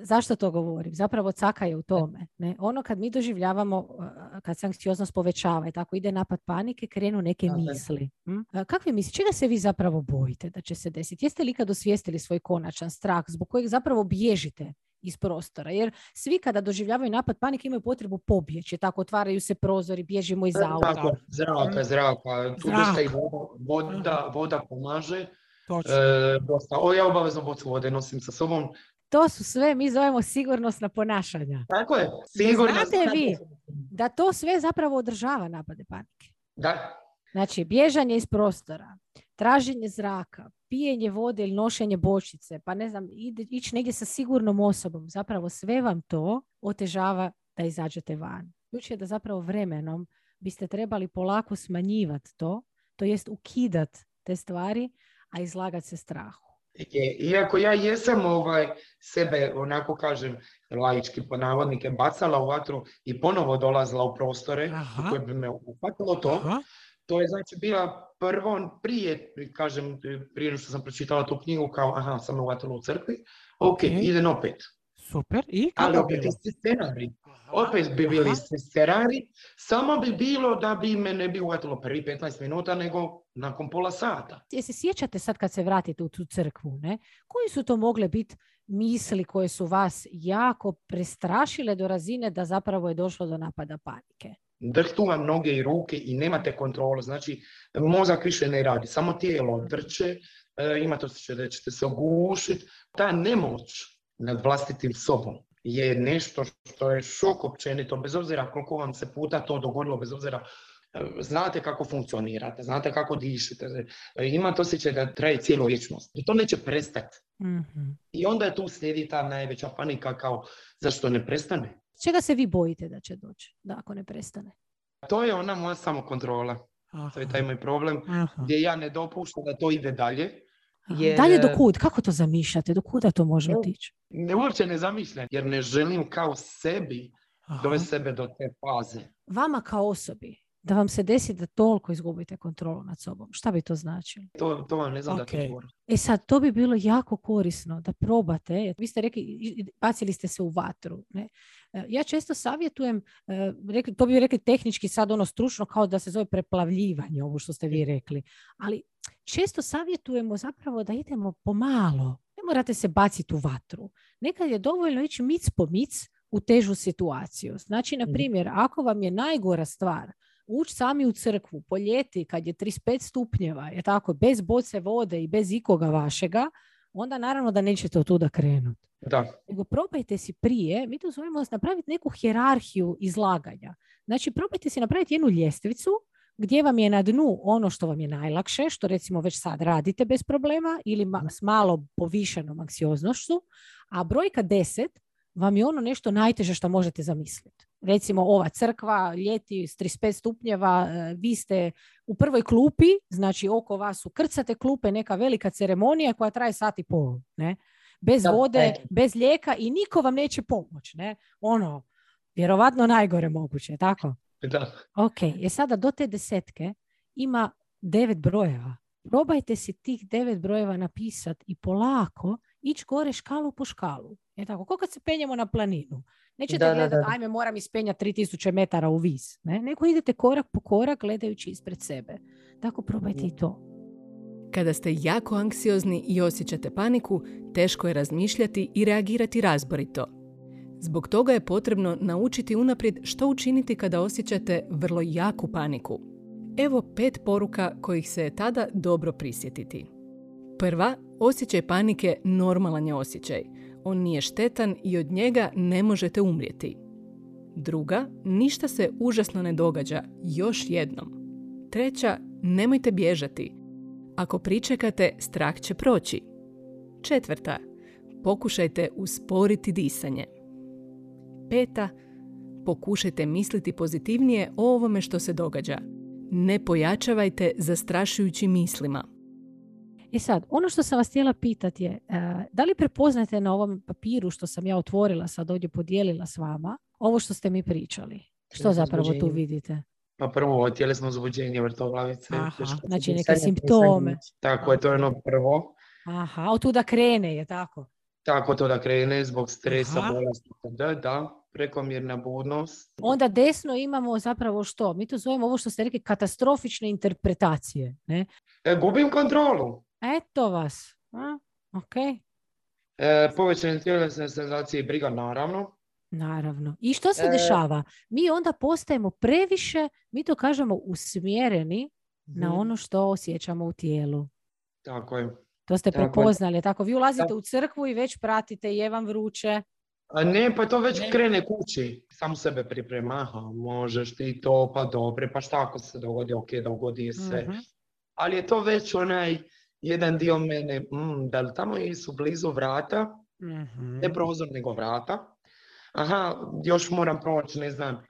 Zašto 0.04 0.36
to 0.36 0.52
govorim? 0.52 0.94
Zapravo 0.96 1.32
caka 1.32 1.66
je 1.66 1.76
u 1.76 1.82
tome. 1.82 2.28
Ne? 2.38 2.56
Ono 2.60 2.84
kad 2.84 3.00
mi 3.00 3.10
doživljavamo, 3.10 3.88
kad 4.44 4.58
se 4.58 4.66
anksioznost 4.66 5.14
povećava 5.14 5.68
i 5.68 5.72
tako 5.72 5.96
ide 5.96 6.12
napad 6.12 6.40
panike, 6.46 6.88
krenu 6.88 7.22
neke 7.22 7.50
misli. 7.50 8.10
Hm? 8.26 8.64
Kakve 8.68 8.92
misli? 8.92 9.14
Čega 9.14 9.30
se 9.34 9.48
vi 9.48 9.58
zapravo 9.58 10.02
bojite 10.02 10.50
da 10.50 10.62
će 10.62 10.76
se 10.76 10.90
desiti? 10.90 11.26
Jeste 11.26 11.44
li 11.44 11.54
kad 11.54 11.70
osvijestili 11.70 12.20
svoj 12.20 12.40
konačan 12.40 12.90
strah 12.90 13.24
zbog 13.28 13.50
kojeg 13.50 13.68
zapravo 13.68 14.04
bježite 14.04 14.74
iz 15.02 15.18
prostora. 15.18 15.72
Jer 15.72 15.92
svi 16.14 16.40
kada 16.40 16.62
doživljavaju 16.62 17.12
napad 17.12 17.40
panike 17.40 17.68
imaju 17.68 17.82
potrebu 17.82 18.18
pobjeći. 18.18 18.78
Tako 18.78 19.02
otvaraju 19.02 19.42
se 19.42 19.56
prozori, 19.56 20.04
bježimo 20.04 20.48
iz 20.48 20.56
auta. 20.56 20.94
Tako, 20.94 21.16
zraka, 21.28 21.84
zraka. 21.84 22.56
Tu 22.62 22.70
dosta 22.70 23.02
i 23.02 23.08
voda, 23.08 23.48
voda, 23.60 24.32
voda 24.34 24.62
pomaže. 24.70 25.26
Točno. 25.68 25.94
E, 25.94 26.40
dosta. 26.40 26.78
O, 26.82 26.94
ja 26.94 27.08
obavezno 27.08 27.42
bocu 27.42 27.70
vode 27.70 27.92
nosim 27.92 28.22
sa 28.22 28.32
sobom. 28.32 28.70
To 29.10 29.30
su 29.30 29.44
sve, 29.44 29.76
mi 29.76 29.92
zovemo 29.92 30.22
sigurnosna 30.22 30.90
ponašanja. 30.90 31.66
Tako 31.70 31.96
je, 31.96 32.10
sigurnosna. 32.38 32.86
Znate 32.86 33.12
vi 33.14 33.38
da 33.68 34.10
to 34.10 34.34
sve 34.34 34.60
zapravo 34.60 34.98
održava 34.98 35.48
napade 35.48 35.84
panike? 35.90 36.34
Da. 36.56 37.04
Znači, 37.32 37.66
bježanje 37.66 38.16
iz 38.16 38.26
prostora, 38.26 38.98
traženje 39.36 39.88
zraka, 39.88 40.50
pijenje 40.70 41.10
vode 41.10 41.44
ili 41.44 41.52
nošenje 41.52 41.98
bočice, 41.98 42.60
pa 42.60 42.74
ne 42.74 42.90
znam, 42.90 43.08
ići 43.50 43.76
negdje 43.76 43.94
sa 43.94 44.06
sigurnom 44.06 44.60
osobom, 44.60 45.10
zapravo 45.10 45.50
sve 45.50 45.82
vam 45.82 46.02
to 46.02 46.42
otežava 46.62 47.32
da 47.58 47.64
izađete 47.64 48.16
van. 48.16 48.54
Ključ 48.70 48.92
je 48.92 48.98
da 48.98 49.06
zapravo 49.06 49.40
vremenom 49.40 50.08
biste 50.40 50.68
trebali 50.68 51.08
polako 51.08 51.56
smanjivati 51.56 52.38
to, 52.38 52.62
to 52.96 53.06
jest 53.06 53.28
ukidat 53.28 53.98
te 54.24 54.36
stvari, 54.36 54.90
a 55.30 55.42
izlagat 55.42 55.84
se 55.84 55.98
strahu. 55.98 56.47
Iako 57.20 57.58
ja 57.58 57.74
jesam 57.74 58.26
ovaj, 58.26 58.68
sebe, 59.00 59.54
onako 59.56 59.96
kažem, 59.96 60.38
laički 60.70 61.22
po 61.30 61.38
navodnike, 61.38 61.90
bacala 61.90 62.40
u 62.40 62.48
vatru 62.48 62.84
i 63.06 63.22
ponovo 63.22 63.58
dolazila 63.58 64.04
u 64.04 64.16
prostore 64.16 64.72
u 65.00 65.10
koje 65.10 65.20
bi 65.20 65.34
me 65.34 65.50
upatilo 65.50 66.16
to, 66.16 66.42
to 67.06 67.22
je 67.22 67.28
znači 67.28 67.56
bila 67.62 68.14
prvo, 68.20 68.80
prije, 68.84 69.34
kažem, 69.54 70.00
prije 70.36 70.58
što 70.58 70.72
sam 70.72 70.82
pročitala 70.82 71.26
tu 71.26 71.40
knjigu, 71.44 71.72
kao, 71.72 71.94
aha, 71.98 72.20
sam 72.20 72.40
uvatila 72.40 72.76
u 72.76 72.82
crkvi, 72.82 73.24
ok, 73.60 73.82
okay. 73.82 74.10
idem 74.10 74.26
opet. 74.26 74.56
Super, 75.12 75.46
i 75.48 75.72
kako 75.72 75.90
Ali 75.90 75.98
opet 75.98 76.26
isti 76.26 76.52
scenarij. 76.52 77.10
Opet 77.52 77.96
bi 77.98 78.08
bili 78.08 78.32
isti 78.32 78.58
scenarij, 78.58 79.22
samo 79.58 79.98
bi 79.98 80.12
bilo 80.12 80.56
da 80.56 80.76
bi 80.76 80.96
me 80.96 81.14
ne 81.14 81.30
bi 81.30 81.40
uvatilo 81.40 81.82
prvi 81.82 82.04
15 82.04 82.42
minuta, 82.42 82.76
nego 82.76 83.22
nakon 83.36 83.70
pola 83.70 83.92
sata. 83.92 84.42
Jesi 84.52 84.74
sjećate 84.74 85.20
sad 85.20 85.38
kad 85.38 85.54
se 85.54 85.64
vratite 85.64 86.04
u 86.04 86.10
tu 86.10 86.26
crkvu, 86.26 86.78
ne? 86.82 86.98
Koji 87.28 87.50
su 87.50 87.64
to 87.64 87.78
mogle 87.78 88.08
biti 88.08 88.36
misli 88.68 89.24
koje 89.24 89.48
su 89.48 89.66
vas 89.66 90.08
jako 90.12 90.72
prestrašile 90.72 91.76
do 91.76 91.88
razine 91.88 92.30
da 92.30 92.46
zapravo 92.46 92.90
je 92.90 92.96
došlo 92.96 93.28
do 93.28 93.38
napada 93.38 93.78
panike? 93.78 94.36
drhtu 94.60 95.06
vam 95.06 95.26
noge 95.26 95.52
i 95.52 95.64
ruke 95.64 96.02
i 96.06 96.18
nemate 96.18 96.56
kontrolu, 96.56 97.02
znači 97.02 97.42
mozak 97.80 98.26
više 98.26 98.48
ne 98.48 98.64
radi, 98.64 98.88
samo 98.88 99.14
tijelo 99.14 99.66
drče, 99.70 100.16
e, 100.58 100.80
imate 100.84 101.06
osjećaj 101.06 101.36
da 101.36 101.50
ćete 101.50 101.72
se 101.72 101.86
ogušiti. 101.86 102.66
Ta 102.98 103.12
nemoć 103.12 103.97
nad 104.18 104.44
vlastitim 104.44 104.94
sobom 104.94 105.38
je 105.64 105.96
nešto 105.96 106.44
što 106.44 106.92
je 106.92 107.02
šok 107.02 107.44
općenito, 107.44 107.98
bez 107.98 108.16
obzira 108.16 108.52
koliko 108.52 108.78
vam 108.78 108.94
se 108.94 109.14
puta 109.14 109.40
to 109.40 109.60
dogodilo, 109.60 109.98
bez 109.98 110.14
obzira 110.14 110.44
e, 110.94 111.00
znate 111.20 111.62
kako 111.62 111.86
funkcionirate, 111.86 112.64
znate 112.64 112.92
kako 112.92 113.16
dišete, 113.16 113.66
e, 114.16 114.28
imate 114.28 114.62
osjećaj 114.62 114.92
da 114.92 115.14
traje 115.14 115.38
cijelu 115.38 115.66
vječnost. 115.66 116.12
I 116.14 116.26
to 116.26 116.34
neće 116.34 116.58
prestati. 116.58 117.18
mm 117.44 117.60
I 118.12 118.26
onda 118.26 118.46
je 118.46 118.56
tu 118.56 118.68
slijedi 118.68 119.08
ta 119.08 119.30
najveća 119.30 119.70
panika 119.78 120.18
kao 120.18 120.44
zašto 120.80 121.10
ne 121.10 121.26
prestane. 121.26 121.80
Čega 122.04 122.22
se 122.22 122.36
vi 122.36 122.48
bojite 122.48 122.90
da 122.90 123.00
će 123.00 123.16
doći, 123.16 123.56
da 123.64 123.76
ako 123.78 123.94
ne 123.94 124.04
prestane? 124.04 124.52
To 125.10 125.24
je 125.24 125.34
ona 125.34 125.56
moja 125.56 125.76
samokontrola. 125.76 126.68
Aha. 126.92 127.10
To 127.14 127.20
je 127.20 127.30
taj 127.30 127.42
moj 127.42 127.60
problem 127.60 128.02
gdje 128.38 128.62
ja 128.62 128.76
ne 128.76 128.90
dopuštam 128.90 129.44
da 129.44 129.58
to 129.58 129.72
ide 129.72 129.92
dalje. 129.92 130.47
Jer... 130.90 131.18
Dalje 131.18 131.40
do 131.40 131.50
kud? 131.58 131.78
Kako 131.78 132.02
to 132.02 132.12
zamišljate? 132.12 132.74
Do 132.74 132.82
kuda 132.82 133.12
to 133.12 133.26
može 133.26 133.56
otići? 133.58 133.94
Ne, 134.10 134.36
uopće 134.36 134.66
ne 134.66 134.78
zamišljam, 134.78 135.28
jer 135.32 135.46
ne 135.46 135.62
želim 135.62 136.10
kao 136.10 136.36
sebi 136.36 137.12
dovesti 137.64 137.88
sebe 137.88 138.12
do 138.12 138.28
te 138.28 138.50
faze. 138.60 139.02
Vama 139.28 139.62
kao 139.62 139.88
osobi, 139.88 140.36
da 140.68 140.76
vam 140.76 140.88
se 140.88 141.04
desi 141.04 141.34
da 141.34 141.46
toliko 141.46 141.92
izgubite 141.92 142.38
kontrolu 142.38 142.84
nad 142.84 143.00
sobom. 143.00 143.30
Šta 143.32 143.52
bi 143.52 143.62
to 143.62 143.76
značilo? 143.76 144.26
To, 144.40 144.66
to 144.70 144.78
vam 144.78 144.94
ne 144.94 145.02
znam 145.02 145.18
okay. 145.18 145.62
da 145.62 145.68
E 145.88 145.98
sad, 145.98 146.26
to 146.26 146.40
bi 146.40 146.52
bilo 146.52 146.76
jako 146.80 147.18
korisno 147.18 147.82
da 147.82 147.94
probate. 147.94 148.74
Vi 148.78 148.88
ste 148.88 149.02
rekli, 149.02 149.66
bacili 149.82 150.14
ste 150.14 150.28
se 150.28 150.42
u 150.42 150.50
vatru. 150.50 151.04
Ne? 151.10 151.28
E, 151.74 151.86
ja 151.90 152.04
često 152.04 152.34
savjetujem, 152.34 153.02
e, 153.28 153.54
rekli, 153.70 153.96
to 153.96 154.06
bi 154.06 154.20
rekli 154.20 154.40
tehnički 154.40 154.88
sad 154.88 155.12
ono 155.12 155.26
stručno 155.26 155.66
kao 155.66 155.88
da 155.88 156.00
se 156.00 156.12
zove 156.12 156.26
preplavljivanje, 156.26 157.24
ovo 157.24 157.40
što 157.40 157.54
ste 157.54 157.68
vi 157.68 157.86
rekli. 157.86 158.24
Ali 158.58 158.84
često 159.24 159.62
savjetujemo 159.62 160.38
zapravo 160.38 160.84
da 160.84 160.94
idemo 160.94 161.34
pomalo. 161.44 162.18
Ne 162.38 162.44
morate 162.48 162.74
se 162.74 162.88
baciti 162.88 163.34
u 163.34 163.38
vatru. 163.38 163.90
Nekad 164.20 164.50
je 164.50 164.60
dovoljno 164.60 165.04
ići 165.04 165.24
mic 165.24 165.50
po 165.50 165.66
mic 165.66 166.10
u 166.32 166.40
težu 166.40 166.76
situaciju. 166.76 167.58
Znači, 167.58 167.98
na 167.98 168.06
mhm. 168.06 168.14
primjer, 168.14 168.50
ako 168.54 168.82
vam 168.82 169.04
je 169.04 169.12
najgora 169.12 169.66
stvar 169.66 170.12
ući 170.48 170.76
sami 170.76 171.06
u 171.06 171.12
crkvu 171.12 171.62
po 171.62 171.78
ljeti 171.78 172.26
kad 172.26 172.48
je 172.48 172.54
35 172.54 173.02
stupnjeva, 173.02 173.68
je 173.70 173.82
tako, 173.82 174.14
bez 174.14 174.42
boce 174.42 174.80
vode 174.80 175.24
i 175.24 175.28
bez 175.28 175.52
ikoga 175.52 175.90
vašega, 175.90 176.50
onda 176.94 177.18
naravno 177.18 177.52
da 177.52 177.62
nećete 177.62 178.00
od 178.00 178.06
tuda 178.06 178.30
krenuti. 178.30 178.88
Da. 179.02 179.26
Nego 179.48 179.64
probajte 179.64 180.18
si 180.18 180.34
prije, 180.34 180.88
mi 180.88 181.00
to 181.00 181.12
zovemo 181.12 181.44
napraviti 181.52 181.92
neku 181.92 182.10
hjerarhiju 182.10 182.98
izlaganja. 183.00 183.76
Znači 184.06 184.32
probajte 184.32 184.70
si 184.70 184.80
napraviti 184.80 185.14
jednu 185.14 185.30
ljestvicu 185.30 185.90
gdje 186.38 186.64
vam 186.64 186.80
je 186.80 186.90
na 186.90 187.02
dnu 187.02 187.40
ono 187.44 187.70
što 187.70 187.88
vam 187.88 188.00
je 188.00 188.08
najlakše, 188.08 188.70
što 188.70 188.88
recimo 188.88 189.22
već 189.22 189.42
sad 189.42 189.62
radite 189.62 190.06
bez 190.06 190.24
problema 190.24 190.80
ili 190.86 191.06
s 191.30 191.42
malo 191.42 191.86
povišenom 191.96 192.60
anksioznošću, 192.60 193.34
a 193.90 194.04
brojka 194.04 194.44
10 194.44 194.88
vam 195.38 195.58
je 195.58 195.66
ono 195.66 195.82
nešto 195.82 196.12
najteže 196.12 196.54
što 196.54 196.70
možete 196.70 197.04
zamisliti. 197.04 197.66
Recimo 197.82 198.22
ova 198.22 198.50
crkva, 198.50 199.16
ljeti 199.16 199.68
s 199.68 199.78
35 199.78 200.12
stupnjeva, 200.12 200.88
e, 200.90 201.16
vi 201.18 201.36
ste 201.36 201.72
u 202.08 202.16
prvoj 202.16 202.42
klupi, 202.42 202.86
znači 203.10 203.50
oko 203.50 203.78
vas 203.78 204.02
su 204.02 204.10
krcate 204.10 204.56
klupe, 204.56 204.92
neka 204.92 205.16
velika 205.16 205.50
ceremonija 205.50 206.14
koja 206.14 206.32
traje 206.32 206.54
sat 206.54 206.80
i 206.80 206.84
pol. 206.84 207.20
Ne? 207.36 207.56
Bez 208.02 208.24
vode, 208.26 208.74
bez 208.90 209.16
lijeka 209.16 209.56
i 209.56 209.72
niko 209.72 210.02
vam 210.02 210.16
neće 210.16 210.42
pomoći. 210.42 210.98
Ne? 210.98 211.16
Ono, 211.42 211.84
vjerovatno 212.36 212.88
najgore 212.88 213.30
moguće, 213.30 213.78
tako? 213.78 214.16
Da. 214.42 214.72
Ok, 214.96 215.22
je 215.22 215.50
sada 215.50 215.76
do 215.76 215.92
te 215.92 216.08
desetke 216.08 216.74
ima 217.16 217.52
devet 217.82 218.18
brojeva. 218.18 218.78
Probajte 219.10 219.56
si 219.56 219.74
tih 219.74 220.08
devet 220.08 220.40
brojeva 220.40 220.78
napisati 220.78 221.46
i 221.48 221.56
polako 221.56 222.38
ići 222.62 222.86
gore 222.88 223.14
škalu 223.14 223.52
po 223.52 223.66
škalu. 223.66 224.18
Je 224.36 224.46
tako? 224.46 224.66
Ko 224.66 224.78
kad 224.78 224.92
se 224.92 225.00
penjemo 225.00 225.36
na 225.36 225.46
planinu? 225.46 226.04
Nećete 226.38 226.66
da, 226.66 226.74
gledati, 226.74 227.08
ajme, 227.10 227.28
moram 227.28 227.56
ispenjati 227.56 228.06
3000 228.06 228.52
metara 228.52 228.90
u 228.90 228.98
vis. 228.98 229.40
Ne? 229.44 229.62
Nego 229.62 229.86
idete 229.86 230.14
korak 230.14 230.46
po 230.52 230.60
korak 230.60 231.02
gledajući 231.02 231.50
ispred 231.50 231.82
sebe. 231.82 232.18
Tako 232.60 232.82
probajte 232.82 233.28
i 233.28 233.36
to. 233.36 233.64
Kada 234.54 234.74
ste 234.74 234.96
jako 235.00 235.36
anksiozni 235.36 236.04
i 236.08 236.22
osjećate 236.22 236.70
paniku, 236.76 237.22
teško 237.54 237.88
je 237.88 237.94
razmišljati 237.94 238.72
i 238.76 238.86
reagirati 238.86 239.42
razborito. 239.42 240.06
Zbog 240.80 241.08
toga 241.08 241.34
je 241.34 241.46
potrebno 241.46 241.98
naučiti 242.02 242.56
unaprijed 242.56 242.98
što 243.04 243.28
učiniti 243.28 243.76
kada 243.76 244.02
osjećate 244.02 244.68
vrlo 244.70 245.02
jaku 245.04 245.52
paniku. 245.52 246.00
Evo 246.58 246.82
pet 246.96 247.20
poruka 247.26 247.82
kojih 247.82 248.10
se 248.10 248.24
je 248.24 248.36
tada 248.36 248.68
dobro 248.74 249.12
prisjetiti. 249.12 249.86
Prva, 250.60 250.96
osjećaj 251.20 251.68
panike 251.68 252.16
normalan 252.24 252.88
je 252.88 252.94
osjećaj– 252.94 253.44
on 253.88 253.98
nije 253.98 254.22
štetan 254.22 254.76
i 254.84 254.98
od 254.98 255.12
njega 255.12 255.52
ne 255.56 255.84
možete 255.84 256.22
umrijeti. 256.22 256.78
Druga, 257.56 258.10
ništa 258.26 258.68
se 258.68 258.90
užasno 259.00 259.42
ne 259.42 259.54
događa, 259.54 260.04
još 260.24 260.70
jednom. 260.70 261.14
Treća, 261.72 262.18
nemojte 262.42 262.92
bježati. 262.92 263.52
Ako 264.16 264.40
pričekate, 264.40 265.16
strah 265.20 265.60
će 265.60 265.74
proći. 265.74 266.22
Četvrta, 267.02 267.58
pokušajte 268.24 268.90
usporiti 268.96 269.72
disanje. 269.72 270.26
Peta, 271.50 271.90
pokušajte 272.66 273.26
misliti 273.26 273.72
pozitivnije 273.72 274.52
o 274.58 274.76
ovome 274.76 275.02
što 275.02 275.20
se 275.20 275.34
događa. 275.34 275.78
Ne 276.32 276.66
pojačavajte 276.66 277.52
zastrašujućim 277.58 278.52
mislima. 278.52 279.17
I 280.12 280.18
e 280.18 280.20
sad, 280.20 280.46
ono 280.50 280.70
što 280.70 280.84
sam 280.84 280.98
vas 280.98 281.10
htjela 281.10 281.34
pitati 281.34 281.84
je, 281.84 281.92
e, 281.92 282.00
da 282.52 282.64
li 282.64 282.76
prepoznate 282.76 283.42
na 283.42 283.54
ovom 283.54 283.82
papiru 283.88 284.30
što 284.30 284.48
sam 284.48 284.68
ja 284.68 284.78
otvorila, 284.78 285.28
sad 285.28 285.52
ovdje 285.52 285.70
podijelila 285.70 286.26
s 286.26 286.38
vama, 286.38 286.78
ovo 287.00 287.20
što 287.20 287.34
ste 287.34 287.50
mi 287.50 287.64
pričali? 287.64 288.24
Što 288.54 288.74
zapravo 288.74 289.14
tu 289.20 289.28
vidite? 289.28 289.84
Pa 290.18 290.28
prvo, 290.28 290.70
tjelesno 290.70 291.08
uzbuđenje 291.08 291.62
vrtoglavice. 291.62 292.36
Aha, 292.36 292.66
znači 292.84 293.14
neke 293.14 293.36
simptome. 293.36 294.18
Tako 294.40 294.72
je, 294.72 294.80
to 294.80 294.88
je 294.88 294.96
ono 294.96 295.22
prvo. 295.26 295.76
Aha, 296.06 296.50
od 296.52 296.62
tu 296.62 296.72
da 296.72 296.84
krene 296.84 297.36
je 297.36 297.46
tako? 297.46 297.86
Tako 298.24 298.56
to 298.56 298.68
da 298.68 298.82
krene 298.82 299.26
zbog 299.26 299.52
stresa, 299.52 300.02
bolesti. 300.12 300.50
Da, 300.64 300.96
da, 300.96 301.44
prekomjerna 301.54 302.18
budnost. 302.18 302.94
Onda 303.02 303.28
desno 303.28 303.76
imamo 303.76 304.20
zapravo 304.20 304.64
što? 304.64 304.94
Mi 304.94 305.08
to 305.08 305.18
zovemo 305.18 305.46
ovo 305.46 305.58
što 305.58 305.70
ste 305.70 305.84
rekli 305.84 306.00
katastrofične 306.00 306.90
interpretacije. 306.90 307.96
Ne? 308.08 308.26
E, 308.64 308.76
gubim 308.76 309.10
kontrolu. 309.10 309.84
Eto 310.02 310.50
vas. 310.50 310.96
A, 311.12 311.38
ok. 311.74 311.96
E, 312.98 313.30
povećanje 313.36 313.80
tjelesne 313.80 314.30
senzacije 314.30 314.80
i 314.80 314.84
briga, 314.84 315.10
naravno. 315.10 315.78
Naravno. 316.12 316.76
I 316.80 316.94
što 316.94 317.14
se 317.14 317.26
e, 317.26 317.30
dešava? 317.30 317.84
Mi 318.10 318.30
onda 318.30 318.54
postajemo 318.54 319.10
previše, 319.10 319.90
mi 320.12 320.24
to 320.24 320.36
kažemo, 320.36 320.76
usmjereni 320.76 321.90
na 322.26 322.50
mhm. 322.50 322.58
ono 322.58 322.76
što 322.76 323.10
osjećamo 323.10 323.66
u 323.66 323.74
tijelu. 323.74 324.28
Tako 324.82 325.18
je. 325.18 325.30
To 325.66 325.78
ste 325.78 325.92
prepoznali. 325.92 326.62
Tako, 326.62 326.84
vi 326.84 326.96
ulazite 326.96 327.34
u 327.34 327.42
crkvu 327.42 327.88
i 327.88 327.94
već 327.94 328.18
pratite, 328.18 328.76
je 328.76 328.90
vam 328.90 329.06
vruće. 329.06 329.62
A 330.08 330.24
ne, 330.24 330.56
pa 330.56 330.66
to 330.66 330.80
već 330.80 331.02
krene 331.12 331.46
kući. 331.46 332.06
Sam 332.12 332.36
sebe 332.36 332.64
priprema, 332.64 333.16
aha, 333.16 333.40
možeš 333.54 334.16
ti 334.16 334.42
to, 334.42 334.72
pa 334.74 334.86
dobre, 334.86 335.32
pa 335.34 335.42
šta 335.42 335.62
ako 335.62 335.80
se 335.80 336.00
dogodi, 336.00 336.34
ok, 336.34 336.50
dogodi 336.64 337.14
se. 337.14 337.46
Mhm. 337.50 337.58
Ali 338.16 338.36
je 338.36 338.48
to 338.48 338.60
već 338.60 338.96
onaj 338.96 339.38
jedan 339.82 340.18
dio 340.18 340.40
mene, 340.40 340.80
mm, 340.80 341.30
da 341.30 341.42
li 341.42 341.54
tamo 341.56 341.76
su 342.04 342.12
blizu 342.12 342.52
vrata, 342.52 343.04
mm 343.42 344.00
ne 344.02 344.14
prozor 344.14 344.48
nego 344.52 344.74
vrata, 344.74 345.36
aha, 345.94 346.36
još 346.64 346.90
moram 346.90 347.20
proći, 347.22 347.60
ne 347.60 347.72
znam, 347.72 348.04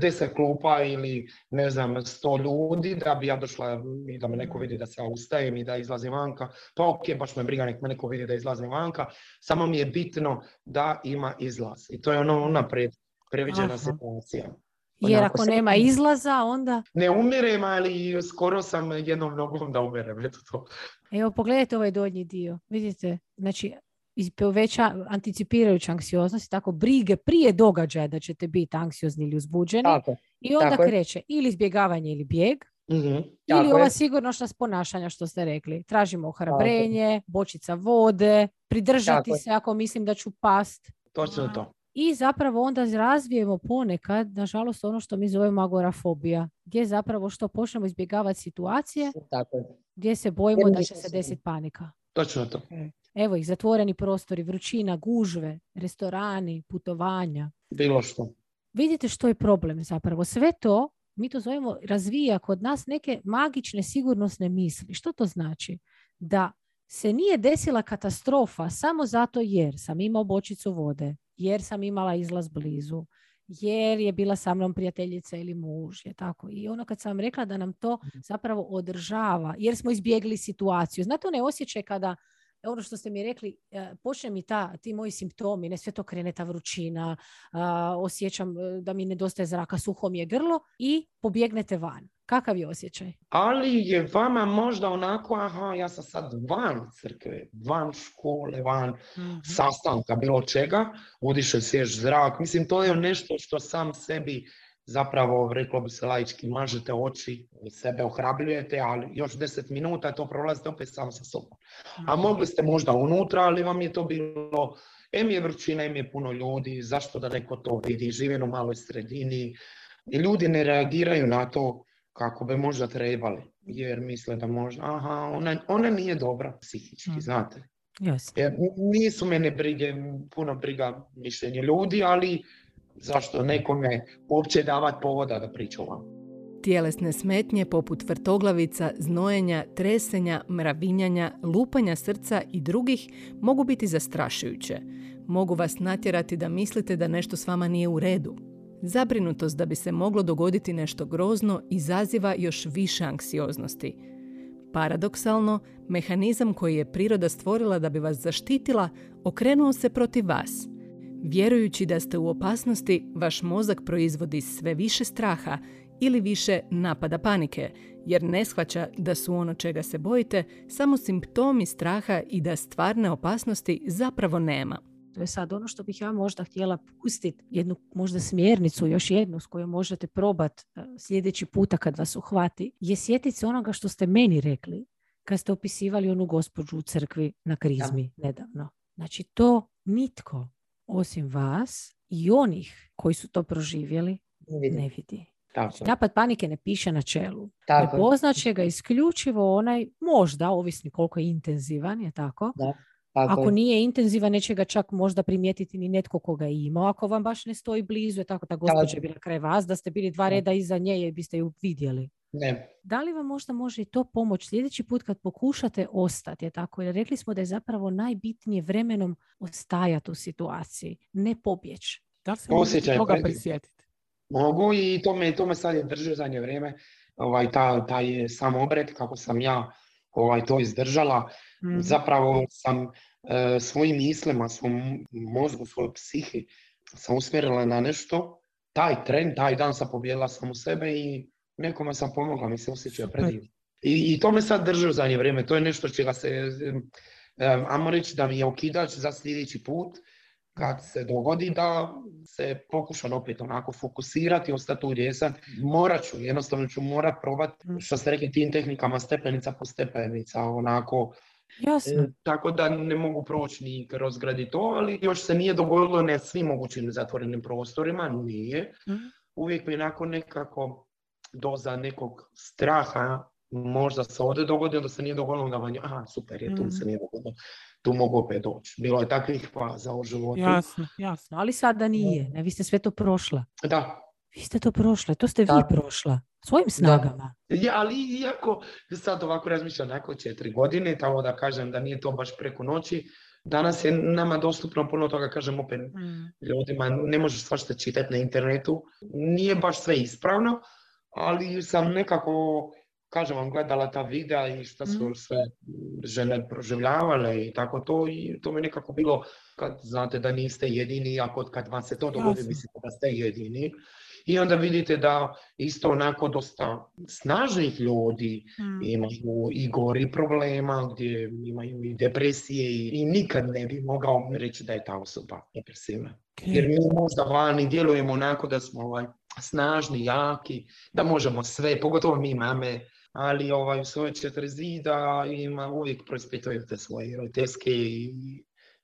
deset 0.00 0.34
klupa 0.34 0.82
ili 0.82 1.28
ne 1.50 1.70
znam, 1.70 2.02
sto 2.02 2.36
ljudi 2.36 2.94
da 2.94 3.14
bi 3.14 3.26
ja 3.26 3.36
došla 3.36 3.82
i 4.08 4.18
da 4.18 4.28
me 4.28 4.36
neko 4.36 4.58
vidi 4.58 4.78
da 4.78 4.86
se 4.86 5.02
ja 5.02 5.08
ustajem 5.08 5.56
i 5.56 5.64
da 5.64 5.76
izlazim 5.76 6.12
vanka. 6.12 6.48
Pa 6.74 6.88
ok, 6.88 7.18
baš 7.18 7.36
me 7.36 7.44
briga 7.44 7.64
nek 7.64 7.82
me 7.82 7.88
neko 7.88 8.08
vidi 8.08 8.26
da 8.26 8.34
izlazim 8.34 8.70
vanka. 8.70 9.06
Samo 9.40 9.66
mi 9.66 9.78
je 9.78 9.86
bitno 9.86 10.42
da 10.64 11.00
ima 11.04 11.34
izlaz. 11.38 11.86
I 11.90 12.00
to 12.00 12.12
je 12.12 12.18
ono 12.18 12.46
unaprijed 12.46 12.90
previđena 13.30 13.78
situacija. 13.78 14.44
Jer 15.00 15.24
ako 15.24 15.44
nema 15.44 15.74
izlaza, 15.74 16.42
onda... 16.44 16.82
Ne 16.94 17.10
umirem, 17.10 17.64
ali 17.64 18.22
skoro 18.22 18.62
sam 18.62 18.92
jednom 18.92 19.36
nogom 19.36 19.72
da 19.72 19.80
umirem. 19.80 20.26
Eto 20.26 20.38
to. 20.50 20.64
Evo, 21.10 21.30
pogledajte 21.30 21.76
ovaj 21.76 21.90
donji 21.90 22.24
dio. 22.24 22.58
Vidite, 22.68 23.18
znači, 23.36 23.74
poveća 24.36 24.94
anticipirajuća 25.08 25.92
anksioznost 25.92 26.50
tako 26.50 26.72
brige 26.72 27.16
prije 27.16 27.52
događaja 27.52 28.08
da 28.08 28.20
ćete 28.20 28.48
biti 28.48 28.76
anksiozni 28.76 29.24
ili 29.24 29.36
uzbuđeni 29.36 29.82
tako, 29.82 30.16
i 30.40 30.56
onda 30.56 30.76
kreće 30.76 31.20
ili 31.28 31.48
izbjegavanje 31.48 32.12
ili 32.12 32.24
bijeg 32.24 32.58
mm 32.90 33.18
ili 33.46 33.72
ova 33.72 33.90
sigurnošna 33.90 34.46
ponašanja 34.58 35.08
što 35.08 35.26
ste 35.26 35.44
rekli. 35.44 35.82
Tražimo 35.82 36.28
ohrabrenje, 36.28 37.22
bočica 37.26 37.74
vode, 37.74 38.48
pridržati 38.68 39.30
se 39.32 39.50
ako 39.50 39.74
mislim 39.74 40.04
da 40.04 40.14
ću 40.14 40.30
past. 40.30 40.92
Točno 41.12 41.48
to. 41.48 41.72
I 41.94 42.14
zapravo 42.14 42.62
onda 42.62 42.84
razvijemo 42.84 43.58
ponekad, 43.58 44.36
nažalost, 44.36 44.84
ono 44.84 45.00
što 45.00 45.16
mi 45.16 45.28
zovemo 45.28 45.62
agorafobija, 45.62 46.48
gdje 46.64 46.86
zapravo 46.86 47.30
što 47.30 47.48
počnemo 47.48 47.86
izbjegavati 47.86 48.40
situacije, 48.40 49.12
Tako 49.30 49.64
gdje 49.96 50.16
se 50.16 50.30
bojimo 50.30 50.70
da 50.70 50.82
će 50.82 50.94
se 50.94 51.08
desiti 51.12 51.42
panika. 51.42 51.90
Točno 52.12 52.46
to. 52.46 52.60
E. 52.70 52.90
Evo 53.14 53.36
ih, 53.36 53.46
zatvoreni 53.46 53.94
prostori, 53.94 54.42
vrućina, 54.42 54.96
gužve, 54.96 55.58
restorani, 55.74 56.62
putovanja. 56.68 57.50
Bilo 57.70 58.02
što. 58.02 58.34
Vidite 58.72 59.08
što 59.08 59.28
je 59.28 59.34
problem 59.34 59.84
zapravo. 59.84 60.24
Sve 60.24 60.52
to, 60.60 60.88
mi 61.14 61.28
to 61.28 61.40
zovemo, 61.40 61.76
razvija 61.88 62.38
kod 62.38 62.62
nas 62.62 62.86
neke 62.86 63.20
magične 63.24 63.82
sigurnosne 63.82 64.48
misli. 64.48 64.94
Što 64.94 65.12
to 65.12 65.26
znači? 65.26 65.78
Da 66.18 66.52
se 66.86 67.12
nije 67.12 67.38
desila 67.38 67.82
katastrofa 67.82 68.70
samo 68.70 69.06
zato 69.06 69.40
jer 69.40 69.74
sam 69.78 70.00
imao 70.00 70.24
bočicu 70.24 70.72
vode, 70.72 71.16
jer 71.40 71.62
sam 71.62 71.82
imala 71.82 72.14
izlaz 72.14 72.48
blizu, 72.48 73.04
jer 73.48 74.00
je 74.00 74.12
bila 74.12 74.36
sa 74.36 74.54
mnom 74.54 74.74
prijateljica 74.74 75.36
ili 75.36 75.54
muž. 75.54 75.98
Je 76.04 76.14
tako. 76.14 76.48
I 76.50 76.68
ono 76.68 76.84
kad 76.84 77.00
sam 77.00 77.20
rekla 77.20 77.44
da 77.44 77.56
nam 77.56 77.72
to 77.72 77.98
mhm. 78.04 78.18
zapravo 78.24 78.62
održava, 78.62 79.54
jer 79.58 79.76
smo 79.76 79.90
izbjegli 79.90 80.36
situaciju. 80.36 81.04
Znate 81.04 81.28
one 81.28 81.42
osjećaj 81.42 81.82
kada 81.82 82.16
ono 82.66 82.82
što 82.82 82.96
ste 82.96 83.10
mi 83.10 83.22
rekli, 83.22 83.56
e, 83.70 83.94
počne 84.02 84.30
mi 84.30 84.42
ta, 84.42 84.76
ti 84.76 84.92
moji 84.94 85.10
simptomi, 85.10 85.68
ne 85.68 85.76
sve 85.76 85.92
to 85.92 86.02
krene 86.02 86.32
ta 86.32 86.44
vrućina, 86.44 87.16
osjećam 87.98 88.58
e, 88.58 88.80
da 88.80 88.92
mi 88.92 89.04
nedostaje 89.04 89.46
zraka, 89.46 89.78
suho 89.78 90.08
mi 90.08 90.18
je 90.18 90.26
grlo 90.26 90.60
i 90.78 91.06
pobjegnete 91.20 91.78
van. 91.78 92.08
Kakav 92.30 92.56
je 92.56 92.68
osjećaj? 92.68 93.12
Ali 93.28 93.70
je 93.74 94.08
vama 94.12 94.44
možda 94.44 94.88
onako, 94.88 95.34
aha, 95.34 95.74
ja 95.74 95.88
sam 95.88 96.04
sad 96.04 96.32
van 96.50 96.90
crkve, 97.00 97.46
van 97.66 97.92
škole, 97.92 98.62
van 98.62 98.90
mm 98.90 99.40
sastanka, 99.44 100.16
bilo 100.16 100.42
čega, 100.42 100.92
udiše 101.20 101.60
svjež 101.60 102.00
zrak. 102.00 102.40
Mislim, 102.40 102.68
to 102.68 102.84
je 102.84 102.96
nešto 102.96 103.34
što 103.38 103.58
sam 103.58 103.94
sebi 103.94 104.44
zapravo, 104.86 105.52
reklo 105.52 105.80
bi 105.80 105.90
se 105.90 106.06
laički, 106.06 106.48
mažete 106.48 106.92
oči, 106.94 107.48
sebe 107.70 108.04
ohrabljujete, 108.04 108.78
ali 108.78 109.06
još 109.14 109.36
deset 109.38 109.70
minuta 109.70 110.12
to 110.12 110.28
prolazite 110.28 110.68
opet 110.68 110.88
sam 110.92 111.12
sa 111.12 111.24
sobom. 111.24 111.58
A 112.06 112.16
mogli 112.16 112.46
ste 112.46 112.62
možda 112.62 112.92
unutra, 112.92 113.42
ali 113.42 113.62
vam 113.62 113.82
je 113.82 113.92
to 113.92 114.04
bilo, 114.04 114.76
em 115.12 115.30
je 115.30 115.40
vrućina, 115.40 115.84
em 115.84 115.96
je 115.96 116.10
puno 116.12 116.32
ljudi, 116.32 116.82
zašto 116.82 117.18
da 117.18 117.28
neko 117.28 117.56
to 117.56 117.80
vidi, 117.86 118.10
živim 118.10 118.42
u 118.42 118.46
maloj 118.46 118.74
sredini. 118.74 119.54
I 120.12 120.16
ljudi 120.16 120.48
ne 120.48 120.64
reagiraju 120.64 121.26
na 121.26 121.50
to 121.50 121.84
kako 122.12 122.44
bi 122.44 122.56
možda 122.56 122.86
trebali, 122.86 123.42
jer 123.62 124.00
misle 124.00 124.36
da 124.36 124.46
možda, 124.46 124.82
aha, 124.84 125.32
ona, 125.34 125.56
ona 125.68 125.90
nije 125.90 126.14
dobra 126.14 126.58
psihički, 126.60 127.10
mm. 127.10 127.20
znate. 127.20 127.62
Yes. 128.00 128.32
Jer 128.36 128.54
nisu 128.76 129.26
mene 129.26 129.50
brige, 129.50 129.94
puno 130.34 130.54
briga 130.54 131.06
mišljenje 131.16 131.62
ljudi, 131.62 132.02
ali 132.02 132.42
zašto 132.94 133.42
nekome 133.42 134.04
uopće 134.28 134.62
davati 134.62 134.98
povoda 135.02 135.38
da 135.38 135.52
priča 135.52 135.82
vam. 135.82 136.20
Tjelesne 136.62 137.12
smetnje 137.12 137.64
poput 137.64 138.08
vrtoglavica, 138.08 138.90
znojenja, 138.98 139.64
tresenja, 139.74 140.42
mravinjanja, 140.48 141.32
lupanja 141.42 141.96
srca 141.96 142.42
i 142.52 142.60
drugih 142.60 143.08
mogu 143.40 143.64
biti 143.64 143.86
zastrašujuće. 143.86 144.80
Mogu 145.26 145.54
vas 145.54 145.78
natjerati 145.78 146.36
da 146.36 146.48
mislite 146.48 146.96
da 146.96 147.08
nešto 147.08 147.36
s 147.36 147.46
vama 147.46 147.68
nije 147.68 147.88
u 147.88 148.00
redu. 148.00 148.49
Zabrinutost 148.82 149.56
da 149.56 149.66
bi 149.66 149.74
se 149.74 149.92
moglo 149.92 150.22
dogoditi 150.22 150.72
nešto 150.72 151.04
grozno 151.06 151.62
izaziva 151.70 152.34
još 152.38 152.66
više 152.66 153.04
anksioznosti. 153.04 153.96
Paradoksalno, 154.72 155.58
mehanizam 155.88 156.54
koji 156.54 156.76
je 156.76 156.92
priroda 156.92 157.28
stvorila 157.28 157.78
da 157.78 157.88
bi 157.88 157.98
vas 157.98 158.16
zaštitila 158.16 158.88
okrenuo 159.24 159.72
se 159.72 159.88
protiv 159.88 160.26
vas– 160.26 160.66
Vjerujući 161.22 161.86
da 161.86 162.00
ste 162.00 162.18
u 162.18 162.28
opasnosti, 162.28 163.04
vaš 163.14 163.42
mozak 163.42 163.80
proizvodi 163.86 164.40
sve 164.40 164.74
više 164.74 165.04
straha 165.04 165.58
ili 166.00 166.20
više 166.20 166.60
napada 166.70 167.18
panike, 167.18 167.70
jer 168.06 168.22
ne 168.22 168.44
shvaća 168.44 168.88
da 168.98 169.14
su 169.14 169.34
ono 169.34 169.54
čega 169.54 169.82
se 169.82 169.98
bojite 169.98 170.44
samo 170.68 170.96
simptomi 170.96 171.66
straha 171.66 172.20
i 172.28 172.40
da 172.40 172.56
stvarne 172.56 173.10
opasnosti 173.10 173.82
zapravo 173.86 174.38
nema. 174.38 174.89
To 175.14 175.20
je 175.20 175.26
sad 175.26 175.52
ono 175.52 175.68
što 175.68 175.82
bih 175.82 176.00
ja 176.00 176.12
možda 176.12 176.44
htjela 176.44 176.78
pustiti, 177.02 177.44
jednu 177.50 177.76
možda 177.94 178.20
smjernicu, 178.20 178.86
još 178.86 179.10
jednu 179.10 179.40
s 179.40 179.46
kojom 179.46 179.70
možete 179.70 180.06
probati 180.06 180.64
e, 180.74 180.80
sljedeći 180.98 181.46
puta 181.46 181.76
kad 181.76 181.98
vas 181.98 182.16
uhvati, 182.16 182.72
je 182.80 182.96
sjetiti 182.96 183.36
se 183.36 183.46
onoga 183.46 183.72
što 183.72 183.88
ste 183.88 184.06
meni 184.06 184.40
rekli 184.40 184.86
kad 185.24 185.40
ste 185.40 185.52
opisivali 185.52 186.10
onu 186.10 186.26
gospođu 186.26 186.76
u 186.78 186.82
crkvi 186.82 187.32
na 187.44 187.56
krizmi 187.56 188.12
nedavno. 188.16 188.68
Znači 188.94 189.24
to 189.34 189.68
nitko 189.84 190.48
osim 190.86 191.28
vas 191.28 191.94
i 192.08 192.30
onih 192.30 192.90
koji 192.96 193.14
su 193.14 193.28
to 193.28 193.42
proživjeli 193.42 194.18
ne 194.70 194.90
vidi. 194.96 195.26
Napad 195.86 196.14
panike 196.14 196.48
ne 196.48 196.56
piše 196.56 196.92
na 196.92 197.02
čelu. 197.02 197.50
Tako. 197.66 197.96
će 198.32 198.52
ga 198.52 198.62
isključivo 198.62 199.56
onaj, 199.56 199.86
možda, 200.00 200.50
ovisni 200.50 200.90
koliko 200.90 201.20
je 201.20 201.28
intenzivan, 201.28 202.00
je 202.00 202.10
tako? 202.10 202.52
Da. 202.56 202.72
Ako 203.12 203.50
nije 203.50 203.82
intenzivan, 203.82 204.32
neće 204.32 204.54
ga 204.54 204.64
čak 204.64 204.92
možda 204.92 205.22
primijetiti 205.22 205.78
ni 205.78 205.88
netko 205.88 206.18
koga 206.18 206.46
je 206.46 206.64
imao. 206.64 206.86
Ako 206.86 207.06
vam 207.06 207.22
baš 207.22 207.46
ne 207.46 207.54
stoji 207.54 207.82
blizu, 207.82 208.20
je 208.20 208.24
tako, 208.24 208.46
ta 208.46 208.56
gospođa 208.56 208.96
je 208.96 209.00
bila 209.00 209.14
kraj 209.14 209.38
vas, 209.38 209.66
da 209.66 209.76
ste 209.76 209.90
bili 209.90 210.10
dva 210.10 210.28
reda 210.28 210.52
iza 210.52 210.78
nje 210.78 211.08
i 211.08 211.12
biste 211.12 211.38
ju 211.38 211.52
vidjeli. 211.62 212.10
Ne. 212.32 212.68
Da 212.82 213.02
li 213.02 213.12
vam 213.12 213.26
možda 213.26 213.52
može 213.52 213.82
i 213.82 213.84
to 213.84 214.04
pomoći 214.04 214.48
sljedeći 214.48 214.82
put 214.82 215.02
kad 215.02 215.20
pokušate 215.20 215.86
ostati, 215.92 216.44
je 216.44 216.50
tako? 216.50 216.82
Jer 216.82 216.94
rekli 216.94 217.16
smo 217.16 217.34
da 217.34 217.40
je 217.40 217.46
zapravo 217.46 217.90
najbitnije 217.90 218.62
vremenom 218.62 219.16
ostajati 219.38 220.10
u 220.10 220.14
situaciji, 220.14 220.96
ne 221.12 221.34
pobjeći. 221.42 222.02
Da 222.24 222.32
li 222.32 222.38
se 222.38 222.48
Osjećaj, 222.52 222.96
toga 222.96 223.16
prisjetiti? 223.22 223.84
Mogu 224.28 224.72
i 224.74 225.00
to 225.04 225.16
me, 225.16 225.36
to 225.36 225.46
me 225.46 225.54
sad 225.54 225.76
je 225.76 225.82
držio 225.82 226.14
zadnje 226.14 226.40
vrijeme. 226.40 226.74
ovaj, 227.16 227.50
ta, 227.50 227.86
taj 227.86 228.28
sam 228.28 228.54
obred, 228.54 228.94
kako 228.94 229.16
sam 229.16 229.40
ja 229.40 229.72
ovaj, 230.10 230.44
to 230.44 230.60
izdržala. 230.60 231.30
Mhm. 231.64 231.80
Zapravo 231.80 232.46
sam 232.50 232.86
e, 233.22 233.60
svojim 233.60 233.96
mislima, 233.96 234.48
svom 234.48 235.06
mozgu, 235.10 235.66
svojoj 235.66 235.92
psihi 235.94 236.46
sam 236.94 237.16
usmjerila 237.16 237.64
na 237.64 237.80
nešto. 237.80 238.42
Taj 238.72 239.04
tren, 239.04 239.34
taj 239.36 239.56
dan 239.56 239.74
sam 239.74 239.88
pobjedila 239.92 240.28
sam 240.28 240.50
u 240.50 240.54
sebe 240.54 240.92
i 240.92 241.30
nekome 241.56 241.94
sam 241.94 242.10
pomogla, 242.14 242.48
mi 242.48 242.58
se 242.58 242.72
Super. 242.76 243.10
predivno. 243.12 243.48
I, 243.82 244.14
I 244.14 244.20
to 244.20 244.32
me 244.32 244.42
sad 244.42 244.66
drži 244.66 244.88
u 244.88 244.92
zadnje 244.92 245.16
vrijeme, 245.16 245.46
to 245.46 245.54
je 245.54 245.60
nešto 245.60 245.88
čega 245.88 246.12
se, 246.12 246.28
e, 246.28 247.64
ajmo 247.68 247.90
reći 247.90 248.16
da 248.16 248.26
mi 248.26 248.38
je 248.38 248.44
okidač 248.44 248.90
za 248.90 249.12
sljedeći 249.12 249.64
put, 249.64 249.98
kad 250.54 250.84
se 250.92 251.04
dogodi 251.04 251.50
da 251.50 251.94
se 252.26 252.60
pokušam 252.70 253.12
opet 253.12 253.40
onako 253.40 253.72
fokusirati, 253.72 254.52
ostati 254.52 254.86
gdje 254.90 255.02
jesam, 255.02 255.34
morat 255.62 256.04
ću, 256.04 256.16
jednostavno 256.20 256.66
ću 256.68 256.80
morat 256.80 257.14
probati, 257.22 257.68
Mm. 257.68 257.80
što 257.80 257.96
ste 257.96 258.10
rekli, 258.10 258.32
tim 258.32 258.52
tehnikama 258.52 258.98
stepenica 259.00 259.52
po 259.52 259.64
stepenica, 259.64 260.42
onako, 260.42 261.14
Jasno. 261.58 262.02
E, 262.02 262.12
tako 262.22 262.50
da 262.50 262.68
ne 262.68 262.94
mogu 262.94 263.24
proći 263.24 263.64
ni 263.64 263.88
kroz 263.88 264.14
to, 264.52 264.58
ali 264.58 264.98
još 265.02 265.20
se 265.20 265.34
nije 265.34 265.54
dogodilo 265.54 266.02
na 266.02 266.18
svim 266.18 266.46
mogućim 266.46 266.92
zatvorenim 266.92 267.42
prostorima, 267.42 268.08
nije. 268.08 268.72
Mhm. 268.88 268.98
Uvijek 269.34 269.66
mi 269.66 269.76
nakon 269.76 270.08
nekako 270.08 270.86
doza 271.32 271.76
nekog 271.76 272.30
straha 272.34 273.24
možda 273.50 274.04
se 274.04 274.22
ovdje 274.22 274.44
dogodi, 274.44 274.76
onda 274.76 274.88
se 274.88 275.02
nije 275.02 275.14
dogodilo 275.14 275.48
da 275.48 275.56
vam 275.56 275.74
je, 275.74 275.80
aha, 275.84 276.06
super 276.06 276.42
je, 276.42 276.56
tu 276.56 276.62
Mhm. 276.62 276.70
se 276.70 276.84
nije 276.84 276.98
dogodilo, 276.98 277.34
tu 277.82 277.92
mogu 277.92 278.18
opet 278.18 278.42
doći. 278.42 278.74
Bilo 278.78 279.00
je 279.00 279.08
takvih 279.08 279.50
faza 279.52 279.92
u 279.94 280.04
životu. 280.04 280.40
Jasno, 280.40 280.86
jasno. 280.98 281.38
Ali 281.38 281.52
sada 281.52 281.88
nije. 281.88 282.28
Ne, 282.28 282.42
vi 282.42 282.50
ste 282.50 282.64
sve 282.64 282.78
to 282.78 282.90
prošla. 282.90 283.44
Da, 283.62 284.00
Vi 284.36 284.42
ste 284.42 284.58
to 284.58 284.72
prošle, 284.72 285.14
to 285.14 285.28
ste 285.28 285.42
vi 285.42 285.46
Tako. 285.46 285.68
prošla. 285.68 286.20
Svojim 286.44 286.70
snagama. 286.70 287.34
Ja, 287.48 287.72
ali 287.74 287.94
iako 288.20 288.62
sad 288.92 289.22
ovako 289.22 289.48
razmišljam 289.48 289.88
nakon 289.88 290.16
četiri 290.16 290.52
godine, 290.52 290.98
tako 290.98 291.22
da 291.22 291.36
kažem 291.36 291.70
da 291.70 291.80
nije 291.80 292.00
to 292.00 292.12
baš 292.12 292.36
preko 292.36 292.62
noći, 292.62 293.08
danas 293.44 293.84
je 293.84 293.92
nama 293.92 294.38
dostupno 294.38 294.88
puno 294.88 295.08
toga, 295.08 295.30
kažem 295.30 295.60
opet 295.60 295.80
Mm. 295.80 296.46
ljudima, 296.46 296.88
ne 296.88 297.18
možeš 297.18 297.42
svašta 297.42 297.74
čitati 297.74 298.12
na 298.12 298.18
internetu, 298.18 298.82
nije 299.12 299.54
baš 299.54 299.80
sve 299.80 299.96
ispravno, 299.96 300.60
ali 301.10 301.62
sam 301.62 301.92
nekako, 301.92 302.32
kažem 303.08 303.36
vam, 303.36 303.50
gledala 303.50 303.90
ta 303.90 304.02
videa 304.02 304.48
i 304.48 304.64
šta 304.64 304.86
su 304.86 305.04
Mhm. 305.04 305.12
sve 305.14 305.36
žene 306.04 306.48
proživljavale 306.48 307.46
i 307.46 307.52
tako 307.52 307.80
to 307.80 308.08
i 308.08 308.40
to 308.42 308.52
mi 308.52 308.60
nekako 308.60 308.92
bilo 308.92 309.24
kad 309.56 309.78
znate 309.82 310.18
da 310.18 310.32
niste 310.32 310.66
jedini, 310.66 311.20
ako 311.20 311.44
kad 311.44 311.68
vam 311.68 311.82
se 311.82 311.98
to 311.98 312.10
dogodi, 312.10 312.42
mislite 312.42 312.78
da 312.82 312.90
ste 312.90 313.06
jedini. 313.08 313.72
I 314.26 314.38
onda 314.38 314.54
vidite 314.54 314.96
da 314.96 315.34
isto 315.56 315.90
onako 315.90 316.28
dosta 316.28 316.90
snažnih 317.08 317.80
ljudi 317.80 318.44
Mm. 318.58 318.82
imaju 318.82 319.48
i 319.52 319.68
gori 319.68 320.10
problema, 320.12 320.90
gdje 320.94 321.30
imaju 321.44 321.84
i 321.84 321.94
depresije 321.94 322.70
i, 322.70 322.90
i 322.92 323.04
nikad 323.04 323.48
ne 323.48 323.66
bi 323.66 323.80
mogao 323.80 324.30
reći 324.32 324.64
da 324.64 324.72
je 324.72 324.84
ta 324.84 324.96
osoba 324.96 325.40
depresivna. 325.54 326.18
Jer 326.46 326.68
mi 326.68 326.76
možda 327.00 327.22
vani 327.22 327.68
djelujemo 327.68 328.12
onako 328.12 328.46
da 328.46 328.60
smo 328.60 328.80
ovaj, 328.80 329.04
snažni, 329.40 330.04
jaki, 330.04 330.64
da 330.92 331.02
možemo 331.02 331.42
sve, 331.42 331.80
pogotovo 331.80 332.16
mi 332.16 332.34
mame, 332.34 332.80
ali 333.12 333.50
ovaj, 333.50 333.80
u 333.80 333.84
svoje 333.84 334.14
četiri 334.14 334.48
zida 334.48 335.24
ima, 335.30 335.68
uvijek 335.68 336.02
preispituju 336.06 336.66
te 336.68 336.76
svoje 336.76 337.16
roditeljske 337.16 337.70
i, 337.70 338.14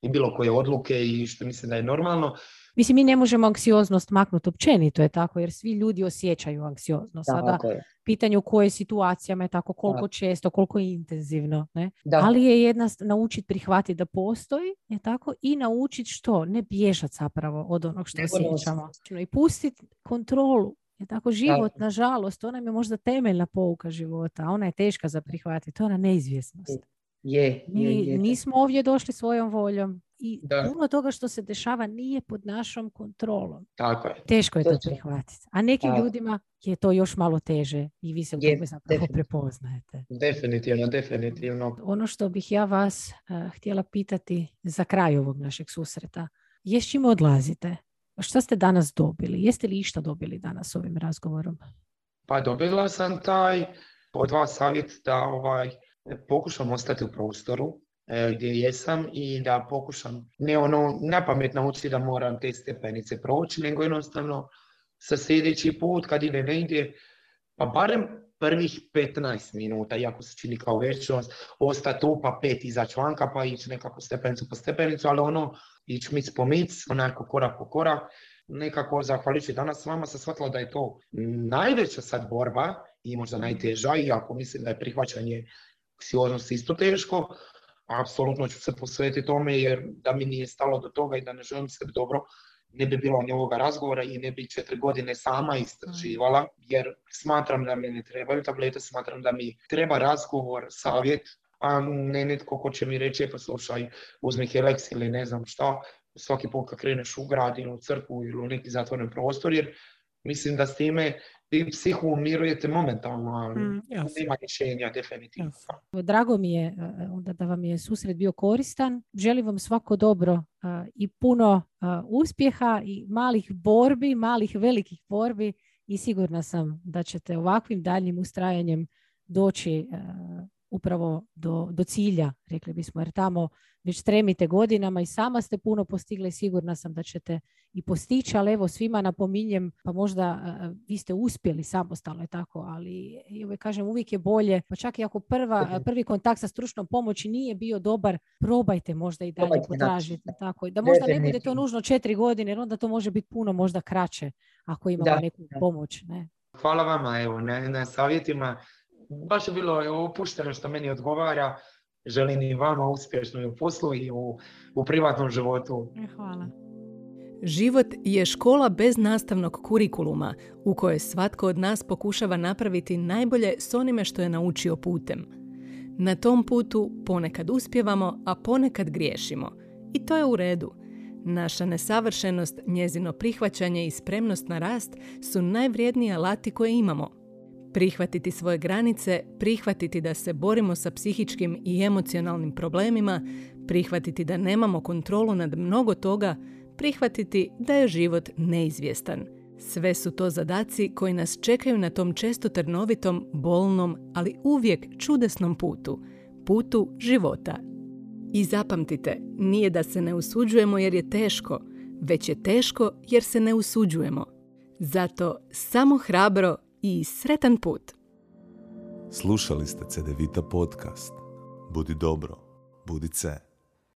i 0.02 0.08
bilo 0.08 0.34
koje 0.36 0.50
odluke 0.50 1.06
i 1.06 1.26
što 1.26 1.44
mislim 1.44 1.70
da 1.70 1.76
je 1.76 1.82
normalno. 1.82 2.34
Mislim, 2.76 2.94
mi 2.94 3.04
ne 3.04 3.16
možemo 3.16 3.46
anksioznost 3.46 4.10
maknuti 4.10 4.48
općenito 4.48 5.02
je 5.02 5.08
tako, 5.08 5.38
jer 5.40 5.52
svi 5.52 5.72
ljudi 5.72 6.04
osjećaju 6.04 6.64
anksioznost. 6.64 7.26
Sada, 7.26 7.52
Tako 7.52 7.66
je. 7.70 7.82
pitanje 8.04 8.38
u 8.38 8.42
koje 8.42 8.70
situacijama 8.70 9.44
je 9.44 9.48
tako, 9.48 9.72
koliko 9.72 10.08
često, 10.08 10.50
koliko 10.50 10.78
intenzivno. 10.78 11.66
Ne? 11.74 11.90
Da. 12.04 12.20
Ali 12.24 12.44
je 12.44 12.62
jedna 12.62 12.88
naučiti 13.00 13.46
prihvatiti 13.46 13.94
da 13.94 14.06
postoji, 14.06 14.74
je 14.88 14.98
tako, 14.98 15.34
i 15.42 15.56
naučiti 15.56 16.10
što? 16.10 16.44
Ne 16.44 16.62
bježati 16.62 17.16
zapravo 17.16 17.66
od 17.68 17.84
onog 17.84 18.08
što 18.08 18.22
osjećamo. 18.22 18.90
I 19.20 19.26
pustiti 19.26 19.86
kontrolu. 20.02 20.76
Je 20.98 21.06
tako, 21.06 21.32
život, 21.32 21.72
nažalost, 21.78 22.44
ona 22.44 22.58
je 22.58 22.72
možda 22.72 22.96
temeljna 22.96 23.46
pouka 23.46 23.90
života, 23.90 24.42
a 24.42 24.50
ona 24.50 24.66
je 24.66 24.72
teška 24.72 25.08
za 25.08 25.20
prihvatiti, 25.20 25.72
to 25.72 25.82
je 25.82 25.86
ona 25.86 25.96
neizvjesnost. 25.96 26.95
Je, 27.28 27.64
Mi 27.68 27.84
je, 27.84 28.04
je. 28.04 28.18
nismo 28.18 28.56
ovdje 28.56 28.82
došli 28.82 29.14
svojom 29.14 29.50
voljom 29.50 30.02
i 30.18 30.40
Da. 30.42 30.70
puno 30.72 30.88
toga 30.88 31.10
što 31.10 31.28
se 31.28 31.42
dešava 31.42 31.86
nije 31.86 32.20
pod 32.20 32.46
našom 32.46 32.90
kontrolom. 32.90 33.66
Tako 33.74 34.08
je. 34.08 34.14
Teško 34.26 34.58
je 34.58 34.64
to 34.64 34.70
Točno. 34.70 34.90
prihvatiti. 34.90 35.46
A 35.52 35.62
nekim 35.62 35.90
Tako. 35.90 36.02
ljudima 36.02 36.38
je 36.60 36.76
to 36.76 36.92
još 36.92 37.16
malo 37.16 37.40
teže 37.40 37.88
i 38.00 38.12
vi 38.12 38.24
se 38.24 38.36
u 38.36 38.40
tome 38.40 38.66
zapravo 38.66 39.06
prepoznajete. 39.12 40.04
Definitivno, 40.10 40.86
definitivno. 40.86 41.76
Ono 41.82 42.06
što 42.06 42.28
bih 42.28 42.52
ja 42.52 42.64
vas 42.64 43.10
eh, 43.10 43.14
htjela 43.56 43.82
pitati 43.82 44.46
za 44.62 44.84
kraj 44.84 45.16
ovog 45.18 45.38
našeg 45.38 45.66
susreta 45.70 46.28
je 46.64 46.80
s 46.80 46.90
čime 46.90 47.08
odlazite? 47.08 47.76
Šta 48.18 48.40
ste 48.40 48.56
danas 48.56 48.92
dobili? 48.94 49.42
Jeste 49.42 49.68
li 49.68 49.78
išta 49.78 50.00
dobili 50.00 50.38
danas 50.38 50.76
ovim 50.76 50.96
razgovorom? 50.96 51.58
Pa 52.26 52.40
dobila 52.40 52.88
sam 52.88 53.20
taj 53.20 53.66
od 54.12 54.30
vas 54.30 54.54
savjet 54.54 54.92
da 55.04 55.16
ovaj, 55.18 55.70
pokušam 56.28 56.72
ostati 56.72 57.04
u 57.04 57.12
prostoru 57.12 57.80
e, 58.06 58.32
gdje 58.36 58.48
jesam 58.48 59.06
i 59.12 59.40
da 59.40 59.66
pokušam 59.70 60.30
ne 60.38 60.58
ono 60.58 60.98
napamet 61.02 61.54
naučiti 61.54 61.88
da 61.88 61.98
moram 61.98 62.40
te 62.40 62.52
stepenice 62.52 63.22
proći, 63.22 63.60
nego 63.60 63.82
jednostavno 63.82 64.48
sa 64.98 65.16
sljedeći 65.16 65.78
put 65.78 66.06
kad 66.06 66.22
ide 66.22 66.42
negdje, 66.42 66.94
pa 67.56 67.66
barem 67.66 68.06
prvih 68.38 68.80
15 68.94 69.54
minuta, 69.54 69.96
iako 69.96 70.22
se 70.22 70.36
čini 70.36 70.58
kao 70.58 70.78
večnost, 70.78 71.32
ostati 71.58 72.00
tu 72.00 72.20
pa 72.22 72.38
pet 72.42 72.64
izaći 72.64 73.00
vanka 73.00 73.30
pa 73.34 73.44
ići 73.44 73.70
nekako 73.70 74.00
stepenicu 74.00 74.48
po 74.48 74.54
stepenicu, 74.54 75.08
ali 75.08 75.20
ono 75.20 75.54
ići 75.86 76.14
mic 76.14 76.34
po 76.34 76.44
mic, 76.44 76.84
onako 76.90 77.26
korak 77.26 77.58
po 77.58 77.68
korak, 77.70 78.02
nekako 78.48 79.02
zahvaljujući 79.02 79.52
danas 79.52 79.82
s 79.82 79.86
vama 79.86 80.06
sam 80.06 80.20
shvatila 80.20 80.48
da 80.48 80.58
je 80.58 80.70
to 80.70 80.98
najveća 81.50 82.00
sad 82.00 82.28
borba 82.30 82.74
i 83.02 83.16
možda 83.16 83.38
najteža, 83.38 83.96
iako 83.96 84.34
mislim 84.34 84.62
da 84.62 84.70
je 84.70 84.78
prihvaćanje 84.78 85.44
anksioznosti 85.96 86.54
isto 86.54 86.74
teško, 86.74 87.36
apsolutno 87.86 88.48
ću 88.48 88.60
se 88.60 88.76
posvetiti 88.76 89.26
tome 89.26 89.58
jer 89.58 89.82
da 89.86 90.12
mi 90.12 90.24
nije 90.24 90.46
stalo 90.46 90.78
do 90.78 90.88
toga 90.88 91.16
i 91.16 91.20
da 91.20 91.32
ne 91.32 91.42
želim 91.42 91.68
sebi 91.68 91.92
dobro, 91.94 92.24
ne 92.72 92.86
bi 92.86 92.96
bilo 92.96 93.22
ni 93.22 93.32
ovoga 93.32 93.56
razgovora 93.56 94.02
i 94.02 94.18
ne 94.18 94.30
bi 94.30 94.48
četiri 94.50 94.76
godine 94.76 95.14
sama 95.14 95.56
istraživala, 95.56 96.46
jer 96.56 96.94
smatram 97.10 97.64
da 97.64 97.74
mi 97.74 97.88
ne 97.88 98.02
trebaju 98.02 98.42
tablete, 98.42 98.80
smatram 98.80 99.22
da 99.22 99.32
mi 99.32 99.56
treba 99.68 99.98
razgovor, 99.98 100.66
savjet, 100.68 101.28
a 101.58 101.80
ne 101.80 102.24
netko 102.24 102.58
ko 102.58 102.70
će 102.70 102.86
mi 102.86 102.98
reći, 102.98 103.24
"E, 103.24 103.30
pa 103.30 103.38
slušaj, 103.38 103.90
uzmi 104.20 104.46
Helex 104.46 104.92
ili 104.92 105.08
ne 105.08 105.24
znam 105.24 105.46
šta, 105.46 105.80
svaki 106.16 106.48
put 106.48 106.68
kad 106.68 106.78
kreneš 106.78 107.18
u 107.18 107.26
grad 107.26 107.58
ili 107.58 107.72
u 107.72 107.78
crkvu 107.78 108.24
ili 108.24 108.36
u 108.36 108.46
neki 108.46 108.70
zatvoren 108.70 109.10
prostor, 109.10 109.54
jer 109.54 109.74
mislim 110.24 110.56
da 110.56 110.66
s 110.66 110.76
time 110.76 111.18
vi 111.50 111.70
psihu 111.70 112.08
umirujete 112.08 112.68
momentalno, 112.68 113.30
ali 113.30 113.60
Mm, 113.60 113.82
nema 114.20 114.36
rješenja 114.40 114.90
definitivno. 114.94 115.50
Jasno. 115.50 116.02
Drago 116.02 116.38
mi 116.38 116.52
je 116.52 116.66
e, 116.66 117.08
onda 117.12 117.32
da 117.32 117.46
vam 117.46 117.64
je 117.64 117.78
susret 117.78 118.16
bio 118.16 118.32
koristan. 118.32 119.02
Želim 119.14 119.46
vam 119.46 119.58
svako 119.58 119.96
dobro 119.96 120.32
e, 120.32 120.66
i 120.94 121.08
puno 121.08 121.62
e, 121.80 121.86
uspjeha 122.04 122.82
i 122.84 123.06
malih 123.08 123.50
borbi, 123.52 124.14
malih 124.14 124.54
velikih 124.54 125.02
borbi 125.08 125.52
i 125.86 125.98
sigurna 125.98 126.42
sam 126.42 126.80
da 126.84 127.02
ćete 127.02 127.38
ovakvim 127.38 127.82
daljnjim 127.82 128.18
ustrajanjem 128.18 128.86
doći 129.26 129.72
e, 129.78 129.86
upravo 130.76 131.24
do, 131.34 131.68
do 131.72 131.84
cilja, 131.84 132.32
rekli 132.46 132.72
bismo, 132.72 133.00
jer 133.00 133.10
tamo 133.12 133.48
već 133.84 134.00
stremite 134.00 134.46
godinama 134.46 135.00
i 135.00 135.06
sama 135.06 135.42
ste 135.42 135.58
puno 135.58 135.84
postigli, 135.84 136.30
sigurna 136.30 136.76
sam 136.76 136.92
da 136.92 137.02
ćete 137.02 137.40
i 137.72 137.82
postići, 137.82 138.36
ali 138.36 138.52
evo 138.52 138.68
svima 138.68 139.02
napominjem, 139.02 139.72
pa 139.84 139.92
možda 139.92 140.24
e, 140.62 140.74
vi 140.88 140.98
ste 140.98 141.14
uspjeli 141.14 141.62
samostalno 141.62 142.24
i 142.24 142.26
tako, 142.26 142.60
ali 142.60 143.22
i 143.28 143.44
uvijek 143.44 143.60
kažem, 143.60 143.86
uvijek 143.86 144.12
je 144.12 144.18
bolje, 144.18 144.62
pa 144.68 144.76
čak 144.76 144.98
i 144.98 145.04
ako 145.04 145.20
prva, 145.20 145.80
prvi 145.84 146.02
kontakt 146.04 146.40
sa 146.40 146.48
stručnom 146.48 146.86
pomoći 146.86 147.28
nije 147.28 147.54
bio 147.54 147.78
dobar, 147.78 148.18
probajte 148.40 148.94
možda 148.94 149.24
i 149.24 149.32
dalje 149.32 149.46
Probajte 149.46 149.68
potražiti. 149.68 150.22
da. 150.24 150.32
Tako, 150.32 150.66
i 150.66 150.70
da 150.70 150.82
možda 150.82 151.06
ne 151.06 151.20
bude 151.20 151.40
to 151.40 151.54
nužno 151.54 151.80
četiri 151.80 152.14
godine, 152.14 152.50
jer 152.50 152.58
onda 152.58 152.76
to 152.76 152.88
može 152.88 153.10
biti 153.10 153.28
puno 153.28 153.52
možda 153.52 153.80
kraće 153.80 154.30
ako 154.64 154.90
imamo 154.90 155.04
Da, 155.04 155.20
neku 155.20 155.42
da. 155.50 155.58
pomoć. 155.58 156.02
Ne? 156.02 156.28
Hvala 156.60 156.82
vama 156.82 157.20
evo, 157.20 157.40
na, 157.40 157.68
na 157.68 157.84
savjetima. 157.84 158.56
Baš 159.08 159.48
je 159.48 159.54
bilo 159.54 160.04
opušteno 160.04 160.54
što 160.54 160.68
meni 160.68 160.90
odgovara. 160.90 161.56
Želim 162.06 162.42
i 162.42 162.54
vama 162.54 162.88
uspješno 162.88 163.40
i 163.40 163.46
u 163.46 163.56
poslu 163.56 163.94
i 163.94 164.10
u, 164.10 164.38
u 164.74 164.84
privatnom 164.84 165.30
životu. 165.30 165.92
E, 165.96 166.06
Hvala. 166.06 166.46
Život 167.42 167.86
je 168.04 168.26
škola 168.26 168.68
bez 168.68 168.96
nastavnog 168.96 169.60
kurikuluma 169.62 170.34
u 170.64 170.74
kojoj 170.74 170.98
svatko 170.98 171.46
od 171.46 171.58
nas 171.58 171.82
pokušava 171.82 172.36
napraviti 172.36 172.96
najbolje 172.96 173.54
s 173.58 173.74
onime 173.74 174.04
što 174.04 174.22
je 174.22 174.28
naučio 174.28 174.76
putem. 174.76 175.26
Na 175.98 176.14
tom 176.14 176.46
putu 176.46 176.90
ponekad 177.06 177.50
uspjevamo, 177.50 178.18
a 178.26 178.34
ponekad 178.34 178.90
griješimo. 178.90 179.52
I 179.92 180.06
to 180.06 180.16
je 180.16 180.24
u 180.24 180.36
redu. 180.36 180.72
Naša 181.24 181.66
nesavršenost, 181.66 182.60
njezino 182.66 183.12
prihvaćanje 183.12 183.86
i 183.86 183.90
spremnost 183.90 184.48
na 184.48 184.58
rast 184.58 184.96
su 185.32 185.42
najvrijedniji 185.42 186.12
alati 186.12 186.50
koje 186.50 186.78
imamo. 186.78 187.25
Prihvatiti 187.76 188.30
svoje 188.30 188.58
granice, 188.58 189.22
prihvatiti 189.38 190.00
da 190.00 190.14
se 190.14 190.32
borimo 190.32 190.74
sa 190.74 190.90
psihičkim 190.90 191.62
i 191.64 191.82
emocionalnim 191.82 192.52
problemima, 192.52 193.20
prihvatiti 193.68 194.24
da 194.24 194.36
nemamo 194.36 194.80
kontrolu 194.80 195.34
nad 195.34 195.58
mnogo 195.58 195.94
toga, 195.94 196.36
prihvatiti 196.76 197.50
da 197.58 197.74
je 197.74 197.88
život 197.88 198.28
neizvjestan. 198.36 199.26
Sve 199.58 199.94
su 199.94 200.10
to 200.10 200.30
zadaci 200.30 200.92
koji 200.94 201.12
nas 201.12 201.38
čekaju 201.40 201.78
na 201.78 201.90
tom 201.90 202.14
često 202.14 202.48
trnovitom, 202.48 203.26
bolnom, 203.32 203.96
ali 204.14 204.34
uvijek 204.44 204.86
čudesnom 204.98 205.54
putu, 205.54 206.00
putu 206.46 206.88
života. 206.98 207.56
I 208.32 208.44
zapamtite, 208.44 209.20
nije 209.38 209.70
da 209.70 209.82
se 209.82 210.02
ne 210.02 210.14
usuđujemo 210.14 210.78
jer 210.78 210.94
je 210.94 211.10
teško, 211.10 211.60
već 212.00 212.28
je 212.28 212.42
teško 212.42 212.90
jer 213.08 213.22
se 213.22 213.40
ne 213.40 213.54
usuđujemo. 213.54 214.24
Zato 214.78 215.36
samo 215.50 215.98
hrabro 215.98 216.56
i 216.82 217.04
sretan 217.04 217.56
put. 217.56 217.92
Slušali 219.10 219.66
ste 219.66 219.84
CDVita 219.88 220.42
podcast. 220.42 221.12
Budi 221.74 221.94
dobro, 221.94 222.38
budi 222.86 223.08
ce. 223.08 223.45